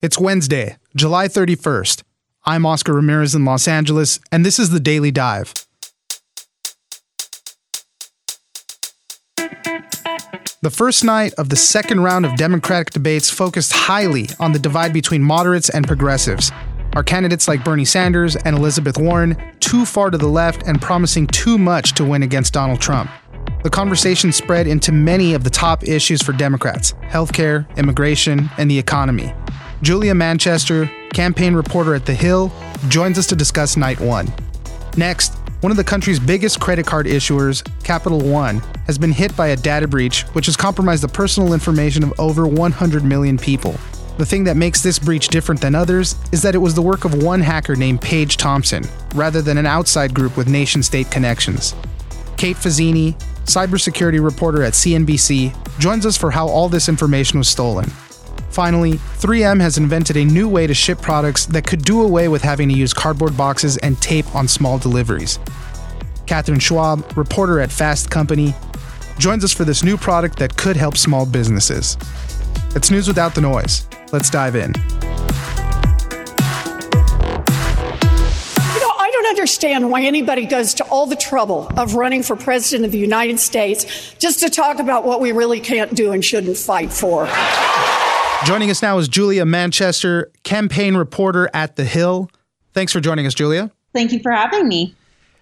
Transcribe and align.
It's 0.00 0.16
Wednesday, 0.16 0.76
July 0.94 1.26
31st. 1.26 2.04
I'm 2.44 2.64
Oscar 2.64 2.92
Ramirez 2.92 3.34
in 3.34 3.44
Los 3.44 3.66
Angeles, 3.66 4.20
and 4.30 4.46
this 4.46 4.60
is 4.60 4.70
the 4.70 4.78
Daily 4.78 5.10
Dive. 5.10 5.52
The 10.62 10.70
first 10.70 11.02
night 11.02 11.32
of 11.34 11.48
the 11.48 11.56
second 11.56 12.04
round 12.04 12.24
of 12.24 12.36
Democratic 12.36 12.90
debates 12.90 13.28
focused 13.28 13.72
highly 13.72 14.28
on 14.38 14.52
the 14.52 14.60
divide 14.60 14.92
between 14.92 15.20
moderates 15.20 15.68
and 15.68 15.84
progressives. 15.84 16.52
Are 16.92 17.02
candidates 17.02 17.48
like 17.48 17.64
Bernie 17.64 17.84
Sanders 17.84 18.36
and 18.36 18.56
Elizabeth 18.56 18.98
Warren 18.98 19.36
too 19.58 19.84
far 19.84 20.10
to 20.10 20.18
the 20.18 20.28
left 20.28 20.62
and 20.68 20.80
promising 20.80 21.26
too 21.26 21.58
much 21.58 21.94
to 21.94 22.04
win 22.04 22.22
against 22.22 22.52
Donald 22.52 22.80
Trump? 22.80 23.10
The 23.64 23.70
conversation 23.70 24.30
spread 24.30 24.68
into 24.68 24.92
many 24.92 25.34
of 25.34 25.42
the 25.42 25.50
top 25.50 25.82
issues 25.82 26.22
for 26.22 26.32
Democrats 26.32 26.92
healthcare, 27.08 27.66
immigration, 27.76 28.48
and 28.58 28.70
the 28.70 28.78
economy. 28.78 29.34
Julia 29.80 30.14
Manchester, 30.14 30.90
campaign 31.12 31.54
reporter 31.54 31.94
at 31.94 32.04
The 32.04 32.14
Hill, 32.14 32.52
joins 32.88 33.16
us 33.16 33.26
to 33.28 33.36
discuss 33.36 33.76
night 33.76 34.00
one. 34.00 34.32
Next, 34.96 35.34
one 35.60 35.70
of 35.70 35.76
the 35.76 35.84
country's 35.84 36.18
biggest 36.18 36.58
credit 36.60 36.84
card 36.84 37.06
issuers, 37.06 37.64
Capital 37.84 38.20
One, 38.20 38.58
has 38.86 38.98
been 38.98 39.12
hit 39.12 39.36
by 39.36 39.48
a 39.48 39.56
data 39.56 39.86
breach 39.86 40.22
which 40.32 40.46
has 40.46 40.56
compromised 40.56 41.02
the 41.02 41.08
personal 41.08 41.52
information 41.52 42.02
of 42.02 42.18
over 42.18 42.46
100 42.46 43.04
million 43.04 43.38
people. 43.38 43.72
The 44.18 44.26
thing 44.26 44.42
that 44.44 44.56
makes 44.56 44.82
this 44.82 44.98
breach 44.98 45.28
different 45.28 45.60
than 45.60 45.76
others 45.76 46.16
is 46.32 46.42
that 46.42 46.56
it 46.56 46.58
was 46.58 46.74
the 46.74 46.82
work 46.82 47.04
of 47.04 47.22
one 47.22 47.40
hacker 47.40 47.76
named 47.76 48.00
Paige 48.00 48.36
Thompson, 48.36 48.82
rather 49.14 49.42
than 49.42 49.58
an 49.58 49.66
outside 49.66 50.12
group 50.12 50.36
with 50.36 50.48
nation 50.48 50.82
state 50.82 51.08
connections. 51.10 51.76
Kate 52.36 52.56
Fazzini, 52.56 53.16
cybersecurity 53.44 54.22
reporter 54.22 54.64
at 54.64 54.72
CNBC, 54.72 55.54
joins 55.78 56.04
us 56.04 56.16
for 56.16 56.32
how 56.32 56.48
all 56.48 56.68
this 56.68 56.88
information 56.88 57.38
was 57.38 57.48
stolen. 57.48 57.88
Finally, 58.50 58.94
3M 58.94 59.60
has 59.60 59.78
invented 59.78 60.16
a 60.16 60.24
new 60.24 60.48
way 60.48 60.66
to 60.66 60.74
ship 60.74 61.00
products 61.00 61.46
that 61.46 61.66
could 61.66 61.84
do 61.84 62.02
away 62.02 62.28
with 62.28 62.42
having 62.42 62.68
to 62.68 62.74
use 62.74 62.92
cardboard 62.92 63.36
boxes 63.36 63.76
and 63.78 64.00
tape 64.00 64.34
on 64.34 64.48
small 64.48 64.78
deliveries. 64.78 65.38
Katharine 66.26 66.58
Schwab, 66.58 67.16
reporter 67.16 67.60
at 67.60 67.70
Fast 67.70 68.10
Company, 68.10 68.54
joins 69.18 69.44
us 69.44 69.52
for 69.52 69.64
this 69.64 69.82
new 69.82 69.96
product 69.96 70.38
that 70.38 70.56
could 70.56 70.76
help 70.76 70.96
small 70.96 71.26
businesses. 71.26 71.96
It's 72.74 72.90
news 72.90 73.08
without 73.08 73.34
the 73.34 73.40
noise. 73.40 73.86
Let's 74.12 74.30
dive 74.30 74.54
in. 74.54 74.72
You 74.74 74.82
know, 78.80 78.92
I 78.98 79.10
don't 79.12 79.26
understand 79.26 79.90
why 79.90 80.02
anybody 80.02 80.46
goes 80.46 80.74
to 80.74 80.84
all 80.84 81.06
the 81.06 81.16
trouble 81.16 81.70
of 81.76 81.94
running 81.94 82.22
for 82.22 82.36
president 82.36 82.84
of 82.84 82.92
the 82.92 82.98
United 82.98 83.40
States 83.40 84.14
just 84.18 84.40
to 84.40 84.50
talk 84.50 84.78
about 84.78 85.04
what 85.04 85.20
we 85.20 85.32
really 85.32 85.60
can't 85.60 85.94
do 85.94 86.12
and 86.12 86.24
shouldn't 86.24 86.56
fight 86.56 86.92
for. 86.92 87.26
Joining 88.44 88.70
us 88.70 88.82
now 88.82 88.96
is 88.98 89.08
Julia 89.08 89.44
Manchester, 89.44 90.30
campaign 90.42 90.96
reporter 90.96 91.50
at 91.52 91.76
The 91.76 91.84
Hill. 91.84 92.30
Thanks 92.72 92.92
for 92.92 93.00
joining 93.00 93.26
us, 93.26 93.34
Julia. 93.34 93.70
Thank 93.92 94.12
you 94.12 94.20
for 94.20 94.30
having 94.30 94.68
me. 94.68 94.94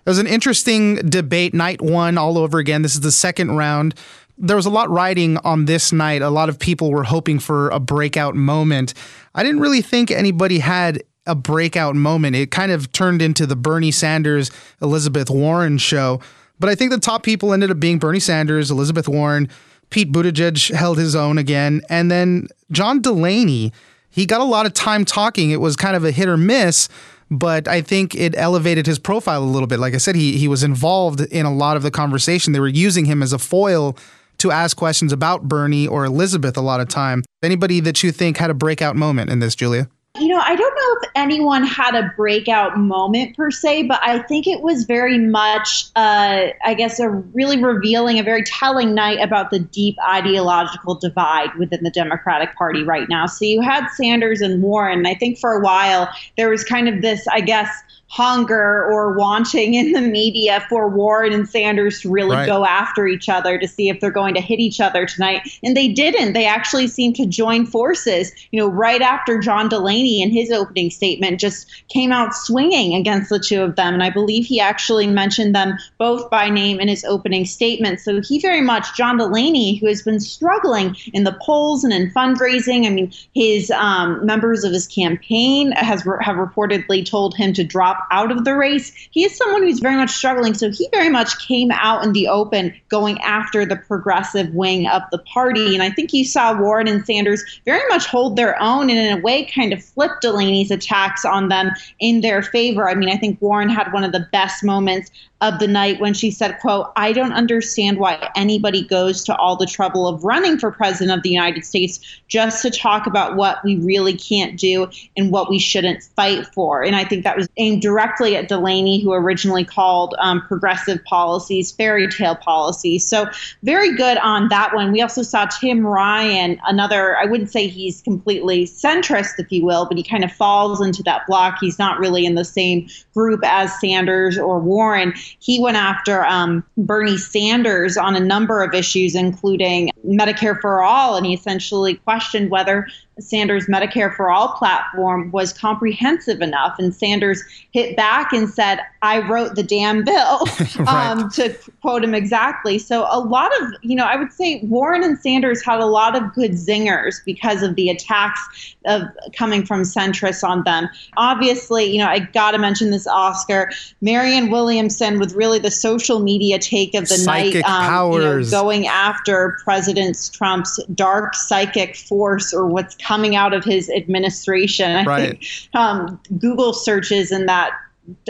It 0.05 0.11
was 0.11 0.19
an 0.19 0.27
interesting 0.27 0.97
debate, 0.97 1.53
night 1.53 1.83
one 1.83 2.17
all 2.17 2.39
over 2.39 2.59
again. 2.59 2.83
This 2.83 2.95
is 2.95 3.01
the 3.01 3.13
second 3.13 3.57
round. 3.57 3.95
There 4.39 4.57
was 4.57 4.67
a 4.67 4.71
lot 4.71 4.89
riding 4.91 5.37
on 5.39 5.67
this 5.67 5.93
night. 5.93 6.23
A 6.23 6.31
lot 6.31 6.49
of 6.49 6.59
people 6.59 6.91
were 6.91 7.05
hoping 7.05 7.39
for 7.39 7.69
a 7.69 7.79
breakout 7.79 8.35
moment. 8.35 8.95
I 9.35 9.43
didn't 9.43 9.61
really 9.61 9.83
think 9.83 10.11
anybody 10.11 10.59
had 10.59 11.03
a 11.27 11.35
breakout 11.35 11.97
moment. 11.97 12.35
It 12.35 12.51
kind 12.51 12.73
of 12.73 12.93
turned 12.93 13.21
into 13.21 13.47
the 13.47 13.57
Bernie 13.57 13.91
Sanders, 13.91 14.51
Elizabeth 14.81 15.29
Warren 15.29 15.79
show. 15.79 16.21
But 16.59 16.71
I 16.71 16.75
think 16.75 16.91
the 16.91 16.99
top 16.99 17.23
people 17.23 17.53
ended 17.53 17.71
up 17.71 17.79
being 17.79 17.99
Bernie 17.99 18.21
Sanders, 18.21 18.71
Elizabeth 18.71 19.09
Warren, 19.09 19.49
Pete 19.91 20.13
Buttigieg 20.13 20.75
held 20.75 20.99
his 20.99 21.15
own 21.15 21.39
again. 21.39 21.83
And 21.89 22.11
then 22.11 22.49
John 22.71 23.01
Delaney, 23.01 23.73
he 24.11 24.27
got 24.27 24.41
a 24.41 24.45
lot 24.45 24.67
of 24.67 24.75
time 24.75 25.05
talking. 25.05 25.51
It 25.51 25.61
was 25.61 25.77
kind 25.77 25.97
of 25.97 26.05
a 26.05 26.11
hit 26.11 26.29
or 26.29 26.37
miss, 26.37 26.89
but 27.31 27.69
I 27.69 27.81
think 27.83 28.15
it 28.15 28.35
elevated 28.37 28.87
his 28.87 28.99
profile 28.99 29.43
a 29.43 29.45
little 29.45 29.67
bit. 29.67 29.79
Like 29.79 29.95
I 29.95 29.99
said, 29.99 30.17
he, 30.17 30.39
he 30.39 30.49
was 30.49 30.63
involved 30.63 31.21
in 31.21 31.47
a 31.47 31.55
lot 31.55 31.77
of 31.77 31.83
the 31.83 31.91
conversation. 31.91 32.53
They 32.53 32.61
were 32.61 32.69
using 32.69 33.05
him 33.05 33.23
as 33.23 33.33
a 33.33 33.39
foil 33.39 33.97
to 34.39 34.51
ask 34.51 34.77
questions 34.77 35.13
about 35.13 35.49
Bernie 35.49 35.87
or 35.87 36.05
Elizabeth 36.05 36.57
a 36.57 36.61
lot 36.61 36.81
of 36.81 36.89
time. 36.89 37.23
Anybody 37.43 37.81
that 37.81 38.03
you 38.03 38.13
think 38.13 38.37
had 38.37 38.51
a 38.51 38.55
breakout 38.55 38.97
moment 38.97 39.31
in 39.31 39.39
this, 39.39 39.55
Julia? 39.55 39.89
Know, 40.37 40.43
I 40.45 40.55
don't 40.55 40.75
know 40.75 40.97
if 41.01 41.11
anyone 41.15 41.65
had 41.65 41.95
a 41.95 42.13
breakout 42.15 42.79
moment 42.79 43.35
per 43.39 43.51
se, 43.51 43.85
but 43.85 43.99
I 44.03 44.19
think 44.19 44.47
it 44.47 44.61
was 44.61 44.85
very 44.85 45.17
much, 45.17 45.87
uh, 45.97 46.49
I 46.63 46.75
guess, 46.75 47.01
a 47.01 47.09
really 47.09 47.63
revealing, 47.63 48.19
a 48.19 48.23
very 48.23 48.45
telling 48.45 48.95
night 48.95 49.19
about 49.23 49.51
the 49.51 49.61
deep 49.61 49.97
ideological 50.07 50.95
divide 50.95 51.55
within 51.55 51.85
the 51.85 51.91
Democratic 51.91 52.55
Party 52.55 52.83
right 52.83 53.09
now. 53.09 53.25
So 53.25 53.47
you 53.47 53.63
had 53.63 53.89
Sanders 53.89 54.43
and 54.43 54.63
Warren. 54.63 54.99
And 54.99 55.09
I 55.09 55.15
think 55.15 55.39
for 55.39 55.55
a 55.55 55.61
while 55.61 56.07
there 56.37 56.51
was 56.51 56.65
kind 56.65 56.87
of 56.87 57.01
this, 57.01 57.27
I 57.29 57.41
guess, 57.41 57.71
hunger 58.09 58.85
or 58.85 59.15
wanting 59.15 59.75
in 59.75 59.93
the 59.93 60.01
media 60.01 60.65
for 60.69 60.89
Warren 60.89 61.33
and 61.33 61.49
Sanders 61.49 62.01
to 62.01 62.11
really 62.11 62.37
right. 62.37 62.47
go 62.47 62.65
after 62.65 63.07
each 63.07 63.29
other 63.29 63.59
to 63.59 63.67
see 63.67 63.89
if 63.89 64.01
they're 64.01 64.11
going 64.11 64.35
to 64.35 64.41
hit 64.41 64.61
each 64.61 64.81
other 64.81 65.07
tonight. 65.07 65.59
And 65.65 65.77
they 65.77 65.89
didn't. 65.89 66.33
They 66.33 66.47
actually 66.47 66.87
seemed 66.87 67.17
to 67.17 67.27
join 67.27 67.67
forces. 67.67 68.33
You 68.53 68.61
know, 68.61 68.69
right 68.69 69.03
after 69.03 69.41
John 69.41 69.69
Delaney 69.69 70.23
in 70.27 70.33
his 70.33 70.51
opening 70.51 70.91
statement 70.91 71.41
just 71.41 71.67
came 71.89 72.13
out 72.13 72.35
swinging 72.35 72.95
against 72.95 73.31
the 73.31 73.39
two 73.39 73.63
of 73.63 73.77
them. 73.77 73.95
And 73.95 74.03
I 74.03 74.11
believe 74.11 74.45
he 74.45 74.61
actually 74.61 75.07
mentioned 75.07 75.55
them 75.55 75.79
both 75.99 76.29
by 76.31 76.51
name 76.51 76.81
in 76.81 76.89
his 76.89 77.05
opening 77.05 77.45
statement. 77.45 78.01
So 78.01 78.21
he 78.21 78.41
very 78.41 78.61
much, 78.61 78.97
John 78.97 79.19
Delaney, 79.19 79.77
who 79.77 79.87
has 79.87 80.03
been 80.03 80.21
struggling 80.21 80.97
in 81.13 81.25
the 81.25 81.39
polls 81.41 81.85
and 81.85 81.93
in 81.93 82.11
fundraising, 82.11 82.87
I 82.87 82.91
mean, 82.91 83.13
his 83.35 83.71
um, 83.71 84.25
members 84.27 84.65
of 84.65 84.73
his 84.73 84.87
campaign 84.87 85.73
has 85.73 86.03
have 86.21 86.37
reportedly 86.37 87.05
told 87.05 87.37
him 87.37 87.53
to 87.53 87.65
drop 87.65 88.07
out 88.11 88.33
of 88.33 88.45
the 88.45 88.55
race. 88.57 88.93
He 89.11 89.25
is 89.25 89.37
someone 89.37 89.63
who's 89.63 89.81
very 89.81 89.97
much 89.97 90.11
struggling. 90.11 90.55
So 90.55 90.71
he 90.71 90.89
very 90.93 91.09
much 91.09 91.39
came 91.47 91.71
out 91.71 92.05
in 92.05 92.13
the 92.13 92.29
open 92.29 92.75
going 92.89 93.21
after 93.21 93.65
the 93.65 93.77
progressive 93.77 94.53
wing 94.55 94.89
of 94.89 95.03
the 95.13 95.19
party. 95.19 95.75
And 95.75 95.83
I 95.83 95.91
think 95.91 96.13
you 96.13 96.25
saw 96.25 96.59
Warren 96.59 96.89
and 96.89 97.05
Sanders 97.07 97.45
very 97.65 97.87
much 97.89 98.07
hold 98.07 98.37
their 98.37 98.61
own 98.61 98.91
and 98.91 98.99
in 98.99 99.19
a 99.19 99.21
way 99.21 99.45
kind 99.45 99.73
of 99.73 99.85
flip 99.85 100.16
Delaney's 100.21 100.71
attacks 100.71 101.25
on 101.25 101.49
them 101.49 101.71
in 102.01 102.21
their 102.21 102.43
favor. 102.43 102.89
I 102.89 102.95
mean, 102.95 103.09
I 103.09 103.17
think 103.17 103.41
Warren 103.41 103.69
had 103.69 103.93
one 103.93 104.05
of 104.05 104.13
the 104.13 104.27
best 104.33 104.65
moments 104.65 105.11
of 105.41 105.59
the 105.59 105.69
night 105.69 106.01
when 106.01 106.15
she 106.15 106.31
said 106.31 106.59
quote 106.61 106.91
i 106.97 107.13
don't 107.13 107.33
understand 107.33 107.99
why 107.99 108.31
anybody 108.37 108.83
goes 108.87 109.23
to 109.23 109.37
all 109.37 109.57
the 109.57 109.67
trouble 109.67 110.07
of 110.09 110.25
running 110.25 110.59
for 110.59 110.71
president 110.71 111.17
of 111.17 111.23
the 111.23 111.31
united 111.31 111.65
states 111.65 112.01
just 112.29 112.63
to 112.63 112.71
talk 112.71 113.07
about 113.07 113.37
what 113.37 113.63
we 113.65 113.77
really 113.77 114.17
can't 114.17 114.59
do 114.59 114.89
and 115.17 115.31
what 115.31 115.49
we 115.49 115.59
shouldn't 115.59 116.03
fight 116.03 116.47
for. 116.49 116.83
And 116.83 116.97
i 116.97 117.05
think 117.05 117.25
that 117.25 117.37
was 117.37 117.49
aimed 117.57 117.83
directly 117.83 118.37
at 118.37 118.49
delaney 118.49 119.01
who 119.01 119.13
originally 119.13 119.65
called 119.65 120.15
um, 120.19 120.43
progressive 120.43 121.03
policies 121.05 121.73
fairy 121.73 122.09
tale 122.09 122.37
policies. 122.37 123.07
So 123.07 123.27
very 123.63 123.95
good 123.97 124.19
on 124.19 124.49
that 124.49 124.75
one. 124.75 124.93
We 124.93 125.03
also 125.03 125.23
saw 125.23 125.47
tim 125.47 125.87
ryan 125.87 126.61
another 126.67 127.17
i 127.17 127.25
wouldn't 127.25 127.51
say 127.51 127.69
he's 127.69 128.03
completely 128.03 128.65
centrist 128.65 129.39
if 129.39 129.51
you 129.53 129.65
will 129.65 129.87
but 129.87 129.97
he 129.97 130.03
kind 130.03 130.25
of 130.25 130.33
falls 130.33 130.81
into 130.81 131.03
that 131.05 131.27
block. 131.27 131.59
He's 131.61 131.79
not 131.79 131.99
really 131.99 132.27
in 132.27 132.35
the 132.35 132.45
same 132.45 132.89
group 133.15 133.41
as 133.45 133.79
sanders 133.81 134.39
or 134.39 134.59
warren 134.61 135.13
he 135.39 135.61
went 135.61 135.77
after 135.77 136.25
um, 136.25 136.65
Bernie 136.77 137.19
Sanders 137.19 137.97
on 137.97 138.17
a 138.17 138.21
number 138.21 138.63
of 138.63 138.75
issues, 138.75 139.15
including 139.15 139.91
Medicare 140.07 140.61
for 140.61 140.83
all, 140.83 141.17
and 141.17 141.27
he 141.27 141.35
essentially 141.35 141.97
questioned 141.97 142.51
whether 142.51 142.87
Sanders' 143.19 143.67
Medicare 143.67 144.15
for 144.15 144.31
All 144.31 144.49
platform 144.49 145.31
was 145.31 145.53
comprehensive 145.53 146.43
enough. 146.43 146.79
And 146.79 146.95
Sanders 146.95 147.43
hit 147.73 147.97
back 147.97 148.33
and 148.33 148.49
said, 148.49 148.81
I 149.01 149.27
wrote 149.27 149.55
the 149.55 149.63
damn 149.63 150.05
bill, 150.05 150.41
right. 150.79 150.89
um, 150.89 151.31
to 151.31 151.57
quote 151.81 152.05
him 152.05 152.15
exactly. 152.15 152.79
So, 152.79 153.07
a 153.11 153.21
lot 153.21 153.51
of, 153.63 153.73
you 153.83 153.97
know, 153.97 154.05
I 154.05 154.17
would 154.17 154.33
say 154.33 154.61
Warren 154.65 155.03
and 155.03 155.19
Sanders 155.19 155.65
had 155.65 155.81
a 155.81 155.87
lot 155.87 156.15
of 156.15 156.35
good 156.35 156.53
zingers 156.53 157.25
because 157.25 157.63
of 157.63 157.75
the 157.75 157.89
attacks 157.89 158.75
of 158.85 159.03
coming 159.35 159.65
from 159.65 159.83
centrists 159.83 160.47
on 160.47 160.65
them. 160.65 160.89
Obviously, 161.17 161.85
you 161.85 161.99
know, 161.99 162.09
I 162.09 162.19
got 162.19 162.51
to 162.51 162.59
mention 162.59 162.91
this 162.91 163.07
Oscar. 163.07 163.71
Marianne 164.03 164.51
Williamson 164.51 165.19
with 165.19 165.33
really 165.33 165.59
the 165.59 165.71
social 165.71 166.19
media 166.19 166.59
take 166.59 166.95
of 166.95 167.09
the 167.09 167.17
psychic 167.17 167.63
night, 167.63 167.91
um, 167.97 168.13
you 168.13 168.19
know, 168.19 168.45
going 168.51 168.87
after 168.87 169.59
President 169.65 169.96
Trump's 170.31 170.83
dark 170.95 171.35
psychic 171.35 171.97
force 171.97 172.53
or 172.53 172.67
what's 172.67 172.95
coming 172.97 173.37
out 173.37 173.53
of 173.53 173.65
his 173.65 173.91
administration. 173.91 174.91
I 174.91 175.05
right. 175.05 175.31
think 175.31 175.49
um, 175.75 176.21
Google 176.39 176.73
searches 176.73 177.33
in 177.33 177.47
that 177.47 177.73